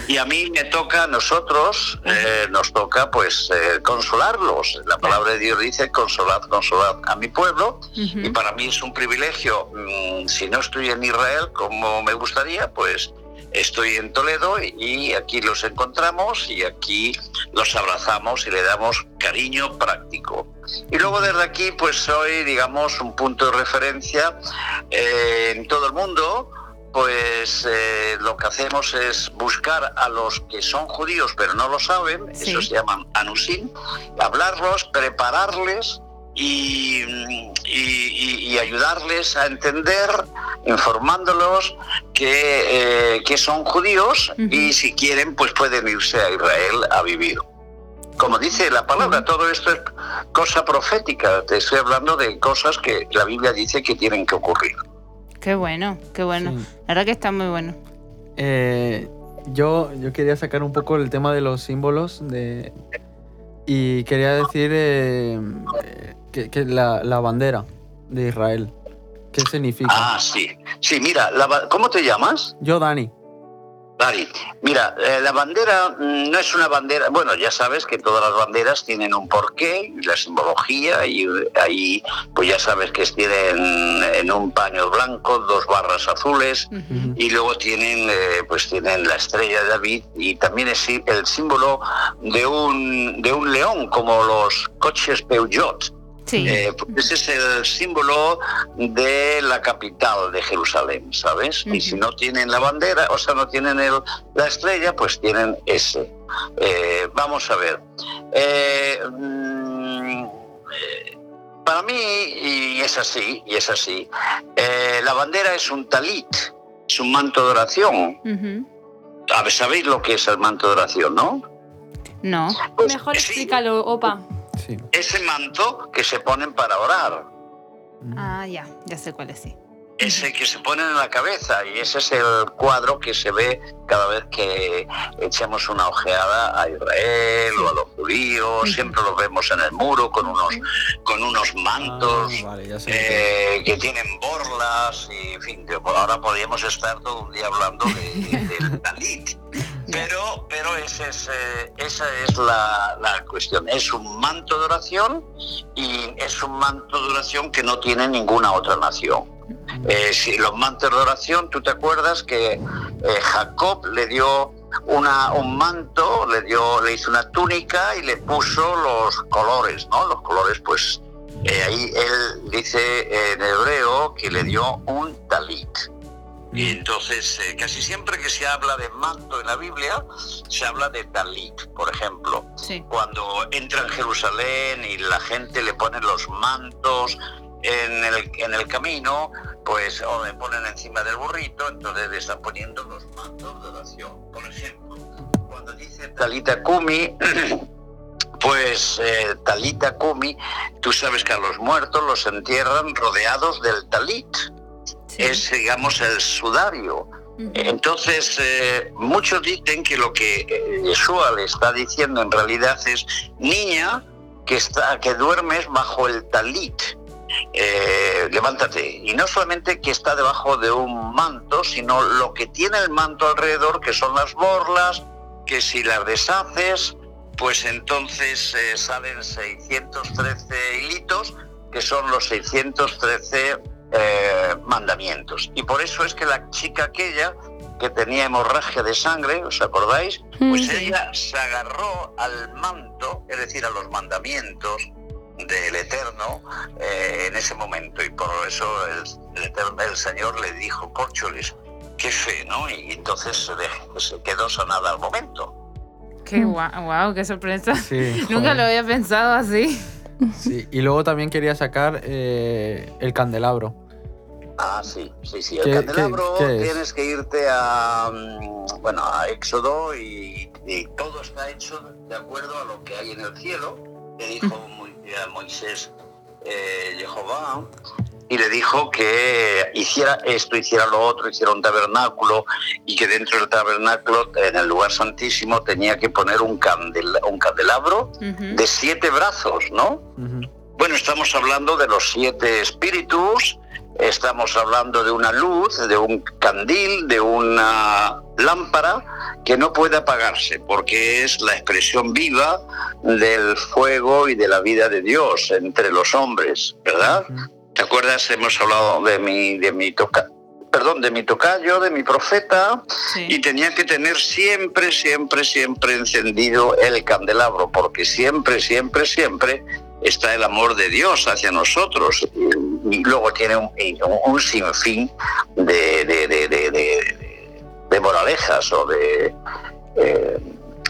Y 0.08 0.16
a 0.16 0.24
mí 0.24 0.50
me 0.50 0.64
toca, 0.64 1.04
a 1.04 1.06
nosotros, 1.06 2.00
eh, 2.04 2.48
nos 2.50 2.72
toca 2.72 3.12
pues 3.12 3.48
eh, 3.54 3.80
consolarlos. 3.80 4.80
La 4.86 4.98
palabra 4.98 5.34
de 5.34 5.38
Dios 5.38 5.60
dice 5.60 5.92
consolad 5.92 6.47
consolar 6.48 6.96
a 7.06 7.16
mi 7.16 7.28
pueblo 7.28 7.80
y 7.94 8.30
para 8.30 8.52
mí 8.52 8.66
es 8.66 8.82
un 8.82 8.92
privilegio, 8.92 9.70
mm, 9.74 10.28
si 10.28 10.48
no 10.48 10.60
estoy 10.60 10.90
en 10.90 11.02
Israel 11.04 11.50
como 11.52 12.02
me 12.02 12.14
gustaría, 12.14 12.72
pues 12.72 13.12
estoy 13.52 13.96
en 13.96 14.12
Toledo 14.12 14.56
y 14.62 15.12
aquí 15.14 15.40
los 15.40 15.64
encontramos 15.64 16.48
y 16.50 16.64
aquí 16.64 17.12
los 17.52 17.74
abrazamos 17.74 18.46
y 18.46 18.50
le 18.50 18.62
damos 18.62 19.06
cariño 19.18 19.78
práctico. 19.78 20.46
Y 20.90 20.98
luego 20.98 21.20
desde 21.20 21.42
aquí 21.42 21.72
pues 21.72 21.96
soy 21.96 22.44
digamos 22.44 23.00
un 23.00 23.16
punto 23.16 23.50
de 23.50 23.58
referencia 23.58 24.38
eh, 24.90 25.54
en 25.56 25.66
todo 25.66 25.86
el 25.86 25.92
mundo 25.92 26.50
pues 26.92 27.66
eh, 27.68 28.16
lo 28.20 28.36
que 28.36 28.46
hacemos 28.46 28.94
es 28.94 29.30
buscar 29.34 29.92
a 29.96 30.08
los 30.08 30.40
que 30.50 30.62
son 30.62 30.86
judíos 30.86 31.34
pero 31.36 31.54
no 31.54 31.68
lo 31.68 31.78
saben, 31.78 32.34
sí. 32.34 32.50
eso 32.50 32.62
se 32.62 32.74
llaman 32.74 33.06
anusim, 33.14 33.70
hablarlos, 34.18 34.84
prepararles 34.84 36.00
y, 36.38 37.02
y, 37.64 38.52
y, 38.52 38.58
ayudarles 38.58 39.36
a 39.36 39.46
entender, 39.46 40.08
informándolos 40.66 41.76
que, 42.14 43.16
eh, 43.16 43.22
que 43.24 43.36
son 43.36 43.64
judíos 43.64 44.32
uh 44.38 44.42
-huh. 44.42 44.54
y 44.54 44.72
si 44.72 44.92
quieren 44.92 45.34
pues 45.34 45.52
pueden 45.52 45.88
irse 45.88 46.16
a 46.16 46.30
Israel 46.30 46.76
a 46.90 47.02
vivir. 47.02 47.38
Como 48.16 48.38
dice 48.38 48.70
la 48.70 48.86
palabra, 48.86 49.24
todo 49.24 49.50
esto 49.50 49.72
es 49.72 49.80
cosa 50.32 50.64
profética, 50.64 51.42
te 51.46 51.56
estoy 51.56 51.78
hablando 51.78 52.16
de 52.16 52.38
cosas 52.38 52.78
que 52.78 53.08
la 53.12 53.24
Biblia 53.24 53.52
dice 53.52 53.82
que 53.82 53.94
tienen 53.96 54.24
que 54.24 54.36
ocurrir. 54.36 54.76
Qué 55.40 55.54
bueno, 55.54 55.98
qué 56.14 56.24
bueno. 56.24 56.50
Sí. 56.50 56.66
La 56.86 56.94
verdad 56.94 57.04
que 57.04 57.12
está 57.12 57.32
muy 57.32 57.48
bueno. 57.48 57.74
Eh, 58.36 59.08
yo, 59.52 59.92
yo 60.00 60.12
quería 60.12 60.36
sacar 60.36 60.62
un 60.62 60.72
poco 60.72 60.96
el 60.96 61.10
tema 61.10 61.32
de 61.32 61.40
los 61.40 61.62
símbolos 61.62 62.20
de, 62.26 62.72
y 63.66 64.04
quería 64.04 64.34
decir 64.34 64.70
eh, 64.72 65.38
que, 66.32 66.50
que 66.50 66.64
la, 66.64 67.02
la, 67.04 67.20
bandera 67.20 67.64
de 68.08 68.28
Israel. 68.28 68.72
¿Qué 69.32 69.42
significa? 69.50 69.90
Ah, 69.92 70.18
sí. 70.20 70.56
Sí, 70.80 71.00
mira, 71.00 71.30
la, 71.30 71.68
¿cómo 71.68 71.90
te 71.90 72.02
llamas? 72.02 72.56
Yo, 72.60 72.78
Dani. 72.78 73.10
Dani, 73.98 74.28
mira, 74.62 74.94
eh, 75.04 75.18
la 75.20 75.32
bandera 75.32 75.96
mm, 75.98 76.30
no 76.30 76.38
es 76.38 76.54
una 76.54 76.68
bandera, 76.68 77.08
bueno, 77.10 77.34
ya 77.34 77.50
sabes 77.50 77.84
que 77.84 77.98
todas 77.98 78.22
las 78.22 78.32
banderas 78.32 78.84
tienen 78.84 79.12
un 79.12 79.28
porqué, 79.28 79.92
la 80.04 80.16
simbología, 80.16 81.04
y 81.04 81.26
ahí 81.60 82.00
pues 82.32 82.48
ya 82.48 82.60
sabes 82.60 82.92
que 82.92 83.04
tienen 83.06 84.04
en 84.14 84.30
un 84.30 84.52
paño 84.52 84.88
blanco 84.88 85.40
dos 85.40 85.66
barras 85.66 86.06
azules 86.06 86.68
uh 86.70 86.76
-huh. 86.76 87.14
y 87.16 87.30
luego 87.30 87.56
tienen 87.56 88.08
eh, 88.08 88.44
pues 88.48 88.68
tienen 88.68 89.02
la 89.02 89.16
estrella 89.16 89.64
de 89.64 89.68
David 89.68 90.04
y 90.14 90.36
también 90.36 90.68
es 90.68 90.88
el 90.88 91.26
símbolo 91.26 91.80
de 92.22 92.46
un, 92.46 93.20
de 93.20 93.32
un 93.32 93.50
león 93.50 93.88
como 93.88 94.22
los 94.22 94.70
coches 94.78 95.22
Peugeot. 95.22 95.97
Sí. 96.28 96.46
Eh, 96.46 96.72
pues 96.94 97.10
ese 97.10 97.36
es 97.36 97.44
el 97.56 97.64
símbolo 97.64 98.38
de 98.76 99.40
la 99.42 99.62
capital 99.62 100.30
de 100.30 100.42
Jerusalén, 100.42 101.10
¿sabes? 101.12 101.64
Uh 101.64 101.70
-huh. 101.70 101.76
Y 101.76 101.80
si 101.80 101.94
no 101.94 102.12
tienen 102.12 102.50
la 102.50 102.58
bandera, 102.58 103.08
o 103.10 103.16
sea, 103.16 103.34
no 103.34 103.48
tienen 103.48 103.80
el, 103.80 103.94
la 104.34 104.46
estrella, 104.46 104.94
pues 104.94 105.18
tienen 105.20 105.56
ese. 105.64 106.12
Eh, 106.58 107.08
vamos 107.14 107.50
a 107.50 107.56
ver. 107.56 107.80
Eh, 108.32 108.98
mm, 109.10 110.26
para 111.64 111.82
mí, 111.82 111.94
y 111.96 112.80
es 112.80 112.96
así, 112.98 113.42
y 113.46 113.54
es 113.56 113.68
así, 113.68 114.08
eh, 114.56 115.00
la 115.04 115.12
bandera 115.14 115.54
es 115.54 115.70
un 115.70 115.88
talit, 115.88 116.26
es 116.88 117.00
un 117.00 117.12
manto 117.12 117.44
de 117.44 117.50
oración. 117.50 118.20
Uh 118.24 118.28
-huh. 118.28 119.50
¿Sabéis 119.50 119.84
lo 119.86 120.00
que 120.00 120.14
es 120.14 120.26
el 120.28 120.38
manto 120.38 120.66
de 120.68 120.72
oración, 120.74 121.14
no? 121.14 121.42
No. 122.22 122.48
Pues, 122.76 122.88
Mejor 122.92 123.14
explícalo, 123.16 123.84
Opa. 123.84 124.20
Sí. 124.58 124.76
Ese 124.92 125.22
manto 125.22 125.90
que 125.92 126.02
se 126.04 126.20
ponen 126.20 126.52
para 126.52 126.78
orar. 126.78 127.24
Ah, 128.16 128.46
ya, 128.46 128.66
ya 128.86 128.98
sé 128.98 129.12
cuál 129.12 129.30
es, 129.30 129.38
sí. 129.40 129.56
Ese 129.98 130.32
que 130.32 130.46
se 130.46 130.60
ponen 130.60 130.86
en 130.86 130.96
la 130.96 131.10
cabeza 131.10 131.66
y 131.66 131.80
ese 131.80 131.98
es 131.98 132.12
el 132.12 132.50
cuadro 132.56 133.00
que 133.00 133.12
se 133.12 133.32
ve 133.32 133.60
cada 133.88 134.06
vez 134.06 134.24
que 134.30 134.86
echamos 135.20 135.68
una 135.68 135.88
ojeada 135.88 136.62
a 136.62 136.68
Israel 136.68 137.52
o 137.58 137.68
a 137.68 137.72
los 137.72 137.84
judíos, 137.96 138.72
siempre 138.72 139.02
los 139.02 139.16
vemos 139.16 139.50
en 139.50 139.58
el 139.58 139.72
muro 139.72 140.08
con 140.12 140.26
unos, 140.26 140.54
con 141.02 141.20
unos 141.20 141.52
mantos 141.56 142.32
ah, 142.44 142.46
vale, 142.46 142.76
eh, 142.86 143.62
que 143.64 143.76
tienen 143.78 144.06
borlas 144.20 145.08
y 145.10 145.32
en 145.32 145.42
fin, 145.42 145.66
ahora 145.84 146.20
podríamos 146.20 146.62
estar 146.62 147.00
todo 147.00 147.22
un 147.22 147.32
día 147.32 147.46
hablando 147.46 147.84
de, 147.86 148.38
del 148.60 148.80
talit. 148.80 149.36
Pero, 149.90 150.46
pero 150.48 150.76
ese 150.76 151.08
es, 151.08 151.28
eh, 151.28 151.72
esa 151.78 152.04
es 152.22 152.36
la, 152.36 152.98
la, 153.00 153.24
cuestión. 153.24 153.68
Es 153.68 153.92
un 153.92 154.20
manto 154.20 154.58
de 154.58 154.66
oración 154.66 155.24
y 155.74 156.12
es 156.18 156.40
un 156.42 156.52
manto 156.52 157.02
de 157.02 157.14
oración 157.14 157.50
que 157.50 157.62
no 157.62 157.80
tiene 157.80 158.06
ninguna 158.06 158.52
otra 158.52 158.76
nación. 158.76 159.37
Eh, 159.88 160.12
si 160.12 160.36
los 160.38 160.56
mantos 160.56 160.90
de 160.90 160.96
oración, 160.96 161.50
tú 161.50 161.62
te 161.62 161.70
acuerdas 161.70 162.22
que 162.22 162.52
eh, 162.52 162.60
Jacob 163.22 163.86
le 163.86 164.06
dio 164.06 164.52
una, 164.86 165.32
un 165.32 165.56
manto, 165.56 166.26
le 166.26 166.42
dio, 166.42 166.80
le 166.82 166.94
hizo 166.94 167.10
una 167.10 167.30
túnica 167.30 167.96
y 167.96 168.02
le 168.02 168.16
puso 168.18 168.76
los 168.76 169.22
colores, 169.30 169.86
¿no? 169.90 170.06
Los 170.08 170.22
colores, 170.22 170.60
pues 170.64 171.00
eh, 171.44 171.62
ahí 171.62 171.92
él 171.94 172.50
dice 172.50 173.32
en 173.32 173.42
hebreo 173.42 174.14
que 174.14 174.30
le 174.30 174.42
dio 174.44 174.76
un 174.86 175.16
talit. 175.28 175.68
Y 176.52 176.70
entonces, 176.70 177.38
eh, 177.40 177.56
casi 177.56 177.82
siempre 177.82 178.18
que 178.18 178.30
se 178.30 178.46
habla 178.46 178.76
de 178.78 178.88
manto 178.90 179.38
en 179.40 179.46
la 179.46 179.56
Biblia, 179.56 180.04
se 180.48 180.64
habla 180.64 180.88
de 180.88 181.04
talit, 181.04 181.54
por 181.76 181.94
ejemplo. 181.94 182.44
Sí. 182.56 182.82
Cuando 182.88 183.46
entra 183.50 183.82
en 183.82 183.88
Jerusalén 183.90 184.84
y 184.84 184.96
la 184.96 185.20
gente 185.20 185.62
le 185.62 185.74
pone 185.74 186.00
los 186.00 186.26
mantos 186.28 187.18
en 187.62 188.04
el, 188.04 188.30
en 188.38 188.54
el 188.54 188.66
camino, 188.66 189.32
pues 189.64 190.02
o 190.02 190.24
le 190.24 190.34
ponen 190.34 190.64
encima 190.66 191.02
del 191.02 191.16
burrito, 191.16 191.68
entonces 191.68 192.08
le 192.10 192.18
están 192.18 192.40
poniendo 192.40 192.82
los 192.84 193.06
mantos 193.16 193.62
de 193.62 193.68
oración. 193.68 194.30
Por 194.32 194.44
ejemplo, 194.46 194.96
cuando 195.48 195.72
dice 195.72 196.08
Talita 196.08 196.62
Kumi, 196.62 197.16
pues 198.40 199.00
eh, 199.02 199.34
Talita 199.44 199.96
Kumi, 199.96 200.36
tú 200.80 200.92
sabes 200.92 201.24
que 201.24 201.32
a 201.32 201.38
los 201.38 201.58
muertos 201.58 202.02
los 202.04 202.26
entierran 202.26 202.94
rodeados 202.94 203.60
del 203.62 203.88
talit 203.88 204.26
es, 205.18 205.50
digamos, 205.50 206.00
el 206.00 206.20
sudario. 206.20 207.08
Entonces, 207.54 208.36
eh, 208.40 208.92
muchos 208.96 209.42
dicen 209.42 209.84
que 209.84 209.96
lo 209.96 210.12
que 210.12 210.40
eh, 210.40 210.82
Yeshua 210.82 211.32
le 211.32 211.44
está 211.44 211.72
diciendo 211.72 212.20
en 212.20 212.32
realidad 212.32 212.78
es, 212.88 213.06
niña, 213.38 214.04
que, 214.44 214.56
está, 214.56 214.98
que 214.98 215.14
duermes 215.14 215.68
bajo 215.68 216.08
el 216.08 216.24
talit, 216.30 216.74
eh, 217.52 218.28
levántate. 218.30 219.00
Y 219.04 219.14
no 219.14 219.26
solamente 219.26 219.80
que 219.80 219.90
está 219.90 220.14
debajo 220.16 220.56
de 220.56 220.70
un 220.70 221.14
manto, 221.14 221.64
sino 221.64 222.02
lo 222.02 222.34
que 222.34 222.46
tiene 222.46 222.78
el 222.78 222.90
manto 222.90 223.28
alrededor, 223.28 223.80
que 223.80 223.92
son 223.92 224.14
las 224.14 224.34
borlas, 224.34 225.02
que 225.46 225.60
si 225.60 225.82
las 225.82 226.04
deshaces, 226.04 226.96
pues 227.36 227.64
entonces 227.64 228.54
eh, 228.54 228.76
salen 228.76 229.22
613 229.22 230.78
hilitos, 230.78 231.34
que 231.72 231.80
son 231.80 232.10
los 232.10 232.26
613 232.28 233.62
eh, 233.92 234.56
mandamientos. 234.64 235.50
Y 235.54 235.62
por 235.62 235.80
eso 235.80 236.04
es 236.04 236.14
que 236.14 236.26
la 236.26 236.50
chica 236.50 236.84
aquella 236.84 237.34
que 237.78 237.90
tenía 237.90 238.24
hemorragia 238.24 238.82
de 238.82 238.94
sangre, 238.94 239.44
¿os 239.44 239.62
acordáis? 239.62 240.20
Pues 240.38 240.66
sí. 240.66 240.86
ella 240.86 241.10
se 241.14 241.38
agarró 241.38 242.14
al 242.18 242.54
manto, 242.54 243.22
es 243.28 243.38
decir, 243.38 243.64
a 243.64 243.70
los 243.70 243.88
mandamientos 243.90 244.90
del 245.38 245.76
Eterno 245.76 246.42
eh, 246.80 247.26
en 247.28 247.36
ese 247.36 247.54
momento. 247.54 248.02
Y 248.02 248.10
por 248.10 248.28
eso 248.46 248.64
el, 248.86 249.36
el, 249.36 249.44
Eterno, 249.44 249.82
el 249.82 249.96
Señor 249.96 250.40
le 250.40 250.52
dijo, 250.54 250.92
Córcholis, 250.92 251.54
qué 251.96 252.10
fe, 252.10 252.44
¿no? 252.46 252.68
Y 252.70 252.92
entonces 252.92 253.36
se, 253.36 254.00
se 254.00 254.22
quedó 254.22 254.48
sanada 254.48 254.90
al 254.90 254.98
momento. 254.98 255.54
Qué 256.24 256.44
guau, 256.44 256.84
wow, 256.84 257.14
qué 257.14 257.24
sorpresa. 257.24 257.74
Sí, 257.74 258.26
Nunca 258.30 258.54
lo 258.54 258.62
había 258.62 258.84
pensado 258.84 259.34
así. 259.34 259.80
Sí, 260.36 260.66
y 260.70 260.80
luego 260.80 261.04
también 261.04 261.30
quería 261.30 261.54
sacar 261.54 262.00
eh, 262.02 262.92
el 263.00 263.12
candelabro. 263.12 263.74
Ah, 264.58 264.82
sí, 264.82 265.12
sí, 265.22 265.40
sí. 265.40 265.58
El 265.58 265.64
¿Qué, 265.64 265.72
candelabro 265.72 266.34
qué, 266.38 266.46
qué 266.46 266.62
tienes 266.64 266.92
que 266.92 267.04
irte 267.04 267.46
a, 267.48 268.10
bueno, 268.80 269.02
a 269.04 269.28
Éxodo 269.28 269.94
y, 269.94 270.50
y, 270.66 270.86
todo 270.96 271.22
está 271.22 271.48
hecho 271.48 271.80
de 272.08 272.16
acuerdo 272.16 272.58
a 272.58 272.64
lo 272.64 272.82
que 272.82 272.96
hay 272.96 273.12
en 273.12 273.20
el 273.20 273.36
cielo. 273.36 273.78
Le 274.18 274.26
dijo 274.26 274.46
a 275.24 275.26
Moisés, 275.28 275.90
eh, 276.44 276.94
Jehová 276.98 277.64
y 278.28 278.36
le 278.36 278.48
dijo 278.50 278.90
que 278.90 279.70
hiciera 279.74 280.18
esto, 280.24 280.56
hiciera 280.56 280.86
lo 280.86 281.00
otro, 281.00 281.28
hiciera 281.30 281.50
un 281.52 281.62
tabernáculo 281.62 282.44
y 282.84 282.94
que 282.94 283.06
dentro 283.06 283.38
del 283.38 283.48
tabernáculo, 283.48 284.30
en 284.36 284.56
el 284.56 284.66
lugar 284.68 284.92
santísimo, 284.92 285.62
tenía 285.62 285.98
que 285.98 286.10
poner 286.10 286.42
un, 286.42 286.60
candel- 286.60 287.18
un 287.26 287.38
candelabro 287.38 288.12
de 288.20 288.66
siete 288.66 289.08
brazos, 289.10 289.64
¿no? 289.72 290.02
Bueno, 290.76 290.94
estamos 290.94 291.34
hablando 291.34 291.76
de 291.76 291.86
los 291.88 292.12
siete 292.12 292.60
espíritus, 292.60 293.58
estamos 293.98 294.56
hablando 294.56 295.02
de 295.04 295.10
una 295.10 295.32
luz, 295.32 295.76
de 295.88 295.96
un 295.96 296.20
candil, 296.38 297.08
de 297.08 297.20
una 297.20 298.22
lámpara 298.38 299.04
que 299.44 299.56
no 299.56 299.72
puede 299.72 299.96
apagarse 299.96 300.60
porque 300.60 301.24
es 301.24 301.40
la 301.40 301.54
expresión 301.54 302.12
viva 302.12 302.60
del 303.02 303.56
fuego 303.56 304.28
y 304.28 304.34
de 304.34 304.48
la 304.48 304.60
vida 304.60 304.88
de 304.88 305.02
Dios 305.02 305.50
entre 305.50 305.90
los 305.90 306.14
hombres, 306.14 306.76
¿verdad? 306.84 307.26
¿Te 307.74 307.82
acuerdas? 307.82 308.30
Hemos 308.30 308.60
hablado 308.60 309.02
de 309.02 309.18
mi, 309.18 309.58
de 309.58 309.72
mi 309.72 309.92
toca, 309.92 310.28
perdón, 310.70 311.00
de 311.00 311.10
mi 311.10 311.22
tocayo, 311.22 311.80
de 311.80 311.90
mi 311.90 312.02
profeta, 312.02 312.82
y 313.28 313.40
tenía 313.40 313.74
que 313.74 313.84
tener 313.84 314.16
siempre, 314.16 314.92
siempre, 314.92 315.44
siempre 315.44 315.94
encendido 315.94 316.76
el 316.78 317.02
candelabro, 317.04 317.70
porque 317.70 318.04
siempre, 318.04 318.60
siempre, 318.60 319.06
siempre 319.06 319.64
está 320.02 320.34
el 320.34 320.44
amor 320.44 320.76
de 320.76 320.88
Dios 320.88 321.26
hacia 321.26 321.50
nosotros. 321.50 322.28
Y, 322.90 323.02
luego 323.04 323.32
tiene 323.32 323.56
un, 323.56 323.70
un- 324.26 324.40
sinfín 324.40 325.10
de, 325.56 326.04
de, 326.04 328.00
moralejas 328.00 328.72
o 328.72 328.86
de, 328.86 329.34
eh, 329.96 330.38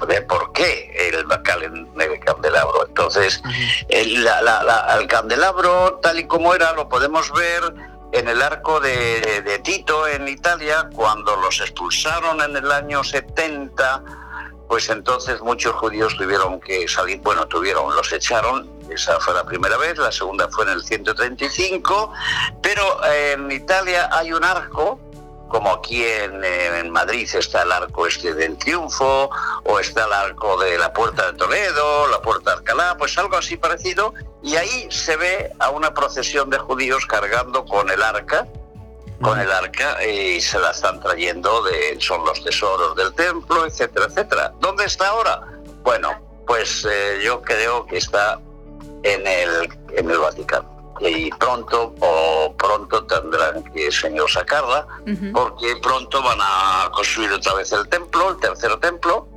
de 0.06 0.22
por 0.22 0.52
qué 0.52 0.90
el, 1.08 1.14
el 1.16 2.20
candelabro. 2.20 2.86
Entonces, 2.86 3.42
el, 3.88 4.24
la- 4.24 4.42
la- 4.42 4.62
la- 4.62 4.96
el 5.00 5.06
candelabro, 5.06 5.98
tal 6.02 6.18
y 6.18 6.26
como 6.26 6.54
era, 6.54 6.72
lo 6.72 6.88
podemos 6.88 7.32
ver 7.32 7.74
en 8.12 8.28
el 8.28 8.40
arco 8.42 8.80
de, 8.80 9.42
de 9.42 9.58
Tito 9.58 10.06
en 10.06 10.28
Italia, 10.28 10.88
cuando 10.94 11.36
los 11.36 11.60
expulsaron 11.60 12.40
en 12.40 12.56
el 12.56 12.70
año 12.72 13.04
70, 13.04 14.02
pues 14.68 14.88
entonces 14.90 15.40
muchos 15.40 15.74
judíos 15.74 16.16
tuvieron 16.16 16.60
que 16.60 16.86
salir, 16.88 17.20
bueno, 17.20 17.46
tuvieron, 17.48 17.94
los 17.94 18.12
echaron, 18.12 18.68
esa 18.90 19.18
fue 19.20 19.34
la 19.34 19.44
primera 19.44 19.76
vez, 19.76 19.98
la 19.98 20.12
segunda 20.12 20.48
fue 20.48 20.64
en 20.64 20.70
el 20.70 20.82
135, 20.82 22.12
pero 22.62 23.04
en 23.04 23.50
Italia 23.50 24.08
hay 24.12 24.32
un 24.32 24.44
arco, 24.44 24.98
como 25.48 25.70
aquí 25.72 26.04
en, 26.04 26.44
en 26.44 26.90
Madrid 26.90 27.28
está 27.32 27.62
el 27.62 27.72
arco 27.72 28.06
este 28.06 28.34
del 28.34 28.56
triunfo, 28.58 29.30
o 29.64 29.80
está 29.80 30.04
el 30.04 30.12
arco 30.12 30.58
de 30.58 30.78
la 30.78 30.92
Puerta 30.92 31.30
de 31.30 31.38
Toledo, 31.38 32.06
la 32.08 32.20
Puerta 32.20 32.50
de 32.50 32.56
Alcalá, 32.58 32.96
pues 32.98 33.16
algo 33.18 33.36
así 33.36 33.56
parecido, 33.56 34.14
y 34.42 34.56
ahí 34.56 34.88
se 34.90 35.16
ve 35.16 35.52
a 35.58 35.70
una 35.70 35.94
procesión 35.94 36.50
de 36.50 36.58
judíos 36.58 37.06
cargando 37.06 37.64
con 37.64 37.90
el 37.90 38.02
arca, 38.02 38.46
con 39.20 39.40
el 39.40 39.50
arca, 39.50 40.04
y 40.04 40.40
se 40.40 40.58
la 40.58 40.70
están 40.70 41.00
trayendo, 41.00 41.62
de, 41.62 41.96
son 42.00 42.24
los 42.24 42.42
tesoros 42.44 42.94
del 42.94 43.14
templo, 43.14 43.66
etcétera, 43.66 44.06
etcétera. 44.06 44.52
¿Dónde 44.60 44.84
está 44.84 45.08
ahora? 45.08 45.40
Bueno, 45.82 46.10
pues 46.46 46.86
eh, 46.90 47.20
yo 47.22 47.42
creo 47.42 47.86
que 47.86 47.98
está 47.98 48.40
en 49.02 49.26
el, 49.26 49.68
en 49.96 50.10
el 50.10 50.18
Vaticano. 50.18 50.76
Y 51.00 51.30
pronto 51.30 51.94
o 52.00 52.54
pronto 52.58 53.04
tendrán 53.04 53.62
que 53.72 53.86
el 53.86 53.92
señor 53.92 54.28
sacarla, 54.28 54.84
porque 55.32 55.76
pronto 55.80 56.20
van 56.22 56.38
a 56.40 56.90
construir 56.92 57.30
otra 57.32 57.54
vez 57.54 57.70
el 57.72 57.88
templo, 57.88 58.30
el 58.30 58.36
tercer 58.38 58.76
templo, 58.80 59.28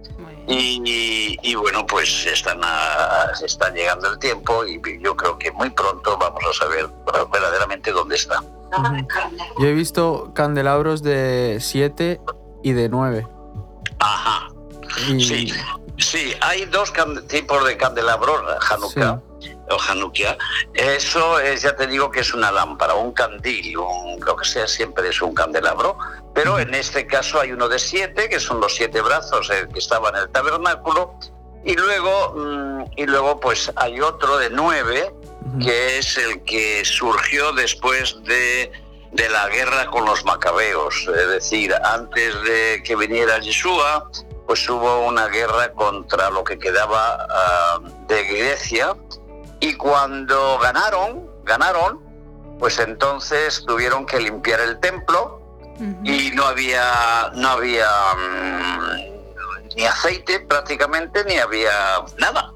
y, 0.48 1.38
y 1.44 1.56
bueno, 1.56 1.86
pues 1.86 2.26
están 2.26 2.60
a- 2.64 3.30
se 3.36 3.46
está 3.46 3.70
llegando 3.70 4.10
el 4.12 4.18
tiempo 4.18 4.66
y 4.66 4.82
yo 5.02 5.16
creo 5.16 5.38
que 5.38 5.52
muy 5.52 5.70
pronto 5.70 6.18
vamos 6.18 6.42
a 6.50 6.54
saber 6.54 6.90
verdaderamente 7.32 7.92
dónde 7.92 8.16
está. 8.16 8.44
Yo 9.60 9.68
he 9.68 9.74
visto 9.74 10.32
candelabros 10.34 11.04
de 11.04 11.60
7 11.62 12.20
y 12.64 12.72
de 12.74 12.90
9. 12.90 13.28
Ajá, 14.00 14.50
Y, 15.10 15.22
sí, 15.24 15.54
sí, 16.02 16.36
hay 16.42 16.66
dos 16.66 16.92
tipos 17.28 17.66
de 17.66 17.78
candelabros, 17.78 18.42
Hanukkah 18.70 19.20
o 19.70 19.78
Hanukkah. 19.90 20.38
Eso 20.74 21.40
es, 21.40 21.62
ya 21.62 21.76
te 21.76 21.88
digo 21.88 22.12
que 22.12 22.20
es 22.20 22.34
una 22.34 22.52
lámpara, 22.52 22.94
un 22.96 23.14
candil, 23.14 23.78
un- 23.78 24.20
lo 24.20 24.36
que 24.36 24.46
sea, 24.46 24.68
siempre 24.68 25.08
es 25.10 25.22
un 25.22 25.34
candelabro. 25.34 25.98
Pero 26.34 26.60
en 26.60 26.74
este 26.74 27.08
caso 27.08 27.40
hay 27.40 27.52
uno 27.52 27.68
de 27.70 27.80
siete, 27.80 28.30
que 28.30 28.40
son 28.40 28.60
los 28.60 28.76
siete 28.76 29.02
brazos 29.02 29.50
eh, 29.50 29.68
que 29.72 29.80
estaban 29.80 30.16
en 30.16 30.24
el 30.24 30.30
tabernáculo. 30.30 31.14
Y 31.64 31.76
luego, 31.76 32.34
mm, 32.36 32.84
y 32.98 33.06
luego 33.06 33.40
pues 33.40 33.72
hay 33.76 34.02
otro 34.02 34.38
de 34.38 34.50
nueve, 34.50 35.14
que 35.62 35.98
es 35.98 36.18
el 36.18 36.44
que 36.44 36.84
surgió 36.86 37.52
después 37.52 38.16
de, 38.24 38.72
de 39.12 39.30
la 39.30 39.48
guerra 39.50 39.88
con 39.88 40.06
los 40.06 40.24
macabeos. 40.24 41.08
Es 41.16 41.28
decir, 41.28 41.74
antes 41.84 42.34
de 42.44 42.82
que 42.84 42.96
viniera 42.96 43.40
Yeshua, 43.40 44.10
pues 44.52 44.68
hubo 44.68 45.08
una 45.08 45.30
guerra 45.30 45.72
contra 45.72 46.30
lo 46.30 46.44
que 46.44 46.60
quedaba 46.60 47.26
ah, 47.30 47.80
de 48.10 48.22
Grecia. 48.26 48.98
Y 49.62 49.76
cuando 49.76 50.60
ganaron, 50.60 51.26
ganaron, 51.46 52.02
pues 52.60 52.78
entonces 52.80 53.64
tuvieron 53.66 54.06
que 54.06 54.20
limpiar 54.20 54.60
el 54.60 54.78
templo 54.82 55.40
y 56.04 56.32
no 56.32 56.44
había 56.44 57.32
no 57.34 57.48
había 57.48 57.88
mm, 58.18 59.78
ni 59.78 59.86
aceite 59.86 60.42
prácticamente 60.42 61.24
ni 61.24 61.38
había 61.38 62.04
nada 62.20 62.52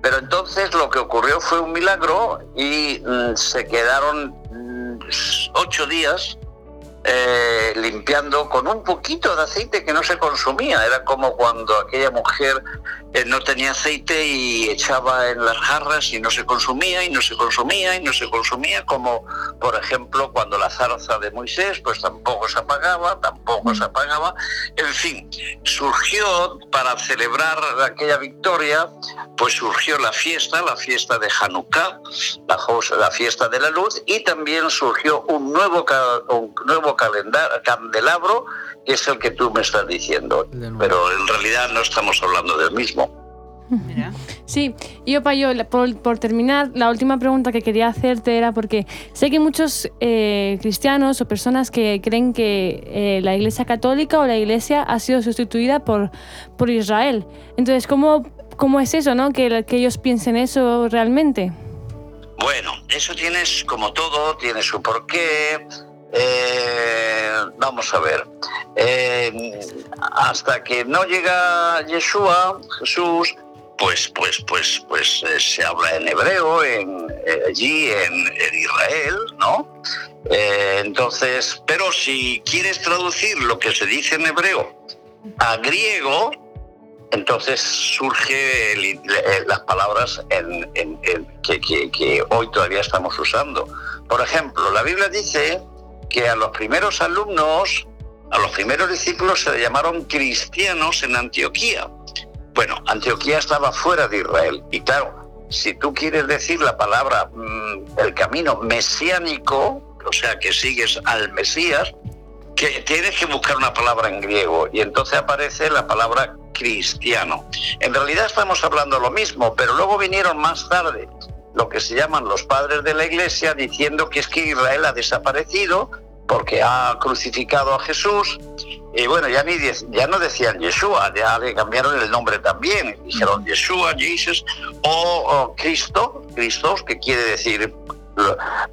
pero 0.00 0.16
entonces 0.18 0.72
lo 0.72 0.88
que 0.88 0.98
ocurrió 0.98 1.38
fue 1.38 1.60
un 1.60 1.72
milagro 1.72 2.40
y 2.56 3.02
mm, 3.06 3.36
se 3.36 3.66
quedaron 3.66 4.34
mm, 4.50 4.98
ocho 5.52 5.86
días 5.86 6.38
eh, 7.08 7.72
limpiando 7.76 8.48
con 8.48 8.66
un 8.66 8.82
poquito 8.82 9.36
de 9.36 9.44
aceite 9.44 9.84
que 9.84 9.92
no 9.92 10.02
se 10.02 10.18
consumía. 10.18 10.84
Era 10.84 11.04
como 11.04 11.36
cuando 11.36 11.78
aquella 11.78 12.10
mujer 12.10 12.60
eh, 13.12 13.24
no 13.26 13.40
tenía 13.40 13.70
aceite 13.70 14.26
y 14.26 14.68
echaba 14.70 15.30
en 15.30 15.44
las 15.44 15.56
jarras 15.56 16.12
y 16.12 16.20
no 16.20 16.30
se 16.32 16.44
consumía 16.44 17.04
y 17.04 17.10
no 17.10 17.22
se 17.22 17.36
consumía 17.36 17.94
y 17.94 18.02
no 18.02 18.12
se 18.12 18.28
consumía, 18.28 18.84
como 18.86 19.24
por 19.60 19.76
ejemplo 19.76 20.32
cuando 20.32 20.58
la 20.58 20.68
zarza 20.68 21.18
de 21.20 21.30
Moisés 21.30 21.78
pues 21.80 22.00
tampoco 22.00 22.48
se 22.48 22.58
apagaba, 22.58 23.20
tampoco 23.20 23.72
se 23.72 23.84
apagaba. 23.84 24.34
En 24.74 24.92
fin, 24.92 25.30
surgió 25.62 26.58
para 26.72 26.98
celebrar 26.98 27.58
aquella 27.84 28.16
victoria, 28.16 28.88
pues 29.36 29.54
surgió 29.54 29.96
la 29.98 30.12
fiesta, 30.12 30.60
la 30.62 30.76
fiesta 30.76 31.18
de 31.18 31.28
Hanukkah, 31.40 32.00
la, 32.48 32.58
la 32.98 33.10
fiesta 33.12 33.48
de 33.48 33.60
la 33.60 33.70
luz, 33.70 34.02
y 34.06 34.24
también 34.24 34.68
surgió 34.70 35.22
un 35.28 35.52
nuevo, 35.52 35.86
un 36.30 36.54
nuevo 36.66 36.95
calendar- 36.96 37.62
candelabro, 37.64 38.46
que 38.84 38.94
es 38.94 39.06
el 39.08 39.18
que 39.18 39.30
tú 39.30 39.50
me 39.52 39.60
estás 39.60 39.86
diciendo. 39.86 40.48
Pero 40.78 41.12
en 41.12 41.26
realidad 41.28 41.70
no 41.72 41.80
estamos 41.80 42.22
hablando 42.22 42.56
del 42.58 42.72
mismo. 42.72 43.24
Mira. 43.68 44.12
Sí, 44.44 44.76
y 45.04 45.16
Opa, 45.16 45.34
yo, 45.34 45.52
la- 45.52 45.68
por, 45.68 45.96
por 46.00 46.20
terminar, 46.20 46.70
la 46.74 46.88
última 46.88 47.18
pregunta 47.18 47.50
que 47.50 47.62
quería 47.62 47.88
hacerte 47.88 48.38
era 48.38 48.52
porque 48.52 48.86
sé 49.12 49.28
que 49.28 49.40
muchos 49.40 49.90
eh, 49.98 50.56
cristianos 50.62 51.20
o 51.20 51.26
personas 51.26 51.72
que 51.72 52.00
creen 52.00 52.32
que 52.32 52.84
eh, 52.86 53.20
la 53.24 53.34
Iglesia 53.34 53.64
Católica 53.64 54.20
o 54.20 54.26
la 54.26 54.36
Iglesia 54.36 54.84
ha 54.84 55.00
sido 55.00 55.20
sustituida 55.20 55.80
por, 55.80 56.12
por 56.56 56.70
Israel. 56.70 57.26
Entonces, 57.56 57.88
¿cómo, 57.88 58.22
cómo 58.56 58.78
es 58.78 58.94
eso, 58.94 59.16
no? 59.16 59.32
Que, 59.32 59.64
que 59.66 59.78
ellos 59.78 59.98
piensen 59.98 60.36
eso 60.36 60.88
realmente. 60.88 61.52
Bueno, 62.38 62.70
eso 62.90 63.16
tienes, 63.16 63.64
como 63.64 63.92
todo, 63.92 64.36
tiene 64.36 64.62
su 64.62 64.80
porqué. 64.80 65.66
Eh, 66.12 67.16
vamos 67.58 67.92
a 67.92 68.00
ver. 68.00 68.26
Eh, 68.76 69.58
hasta 70.12 70.62
que 70.62 70.84
no 70.84 71.04
llega 71.04 71.84
Yeshua, 71.86 72.60
Jesús, 72.78 73.34
pues, 73.78 74.08
pues, 74.08 74.44
pues, 74.46 74.84
pues 74.88 75.22
eh, 75.22 75.40
se 75.40 75.64
habla 75.64 75.96
en 75.96 76.08
hebreo, 76.08 76.62
eh, 76.62 76.86
allí 77.48 77.90
en, 77.90 78.14
Israel, 78.54 79.16
¿no? 79.38 79.82
Entonces, 80.28 81.62
pero 81.66 81.92
si 81.92 82.42
quieres 82.44 82.82
traducir 82.82 83.38
lo 83.38 83.58
que 83.58 83.72
se 83.72 83.86
dice 83.86 84.16
en 84.16 84.26
hebreo 84.26 84.76
a 85.38 85.56
griego, 85.58 86.32
entonces 87.12 87.60
surge 87.60 88.76
las 89.46 89.60
palabras 89.60 90.20
que 91.52 92.24
hoy 92.30 92.50
todavía 92.50 92.80
estamos 92.80 93.16
usando. 93.18 93.68
Por 94.08 94.20
ejemplo, 94.20 94.70
la 94.72 94.82
Biblia 94.82 95.08
dice 95.08 95.62
que 96.16 96.26
a 96.26 96.34
los 96.34 96.48
primeros 96.48 97.02
alumnos, 97.02 97.86
a 98.30 98.38
los 98.38 98.50
primeros 98.52 98.90
discípulos 98.90 99.42
se 99.42 99.52
le 99.52 99.60
llamaron 99.60 100.04
cristianos 100.04 101.02
en 101.02 101.14
Antioquía. 101.14 101.90
Bueno, 102.54 102.82
Antioquía 102.86 103.36
estaba 103.36 103.70
fuera 103.70 104.08
de 104.08 104.20
Israel 104.20 104.64
y 104.70 104.80
claro, 104.80 105.46
si 105.50 105.74
tú 105.74 105.92
quieres 105.92 106.26
decir 106.26 106.58
la 106.62 106.74
palabra 106.78 107.28
mm, 107.34 107.98
el 107.98 108.14
camino 108.14 108.56
mesiánico, 108.62 109.98
o 110.06 110.12
sea, 110.14 110.38
que 110.38 110.54
sigues 110.54 110.98
al 111.04 111.34
Mesías, 111.34 111.92
que 112.56 112.80
tienes 112.86 113.18
que 113.18 113.26
buscar 113.26 113.58
una 113.58 113.74
palabra 113.74 114.08
en 114.08 114.22
griego 114.22 114.70
y 114.72 114.80
entonces 114.80 115.18
aparece 115.18 115.68
la 115.68 115.86
palabra 115.86 116.34
cristiano. 116.54 117.44
En 117.80 117.92
realidad 117.92 118.24
estamos 118.24 118.64
hablando 118.64 118.98
lo 119.00 119.10
mismo, 119.10 119.54
pero 119.54 119.74
luego 119.74 119.98
vinieron 119.98 120.38
más 120.38 120.66
tarde 120.70 121.10
lo 121.56 121.68
que 121.68 121.80
se 121.80 121.94
llaman 121.94 122.24
los 122.24 122.42
padres 122.42 122.84
de 122.84 122.94
la 122.94 123.04
iglesia 123.04 123.54
diciendo 123.54 124.08
que 124.08 124.20
es 124.20 124.28
que 124.28 124.46
Israel 124.46 124.84
ha 124.84 124.92
desaparecido 124.92 125.90
porque 126.26 126.62
ha 126.62 126.98
crucificado 127.00 127.74
a 127.74 127.78
Jesús. 127.80 128.38
Y 128.94 129.06
bueno, 129.06 129.28
ya, 129.28 129.42
ni 129.42 129.52
ya 129.90 130.06
no 130.06 130.18
decían 130.18 130.58
Yeshua, 130.58 131.12
ya 131.14 131.38
le 131.38 131.54
cambiaron 131.54 132.00
el 132.00 132.10
nombre 132.10 132.38
también. 132.38 132.98
Dijeron 133.04 133.44
Yeshua, 133.44 133.94
Jesus 133.96 134.44
o, 134.82 135.54
Cristo, 135.56 136.22
Cristos, 136.34 136.82
que 136.82 136.98
quiere 136.98 137.22
decir, 137.24 137.74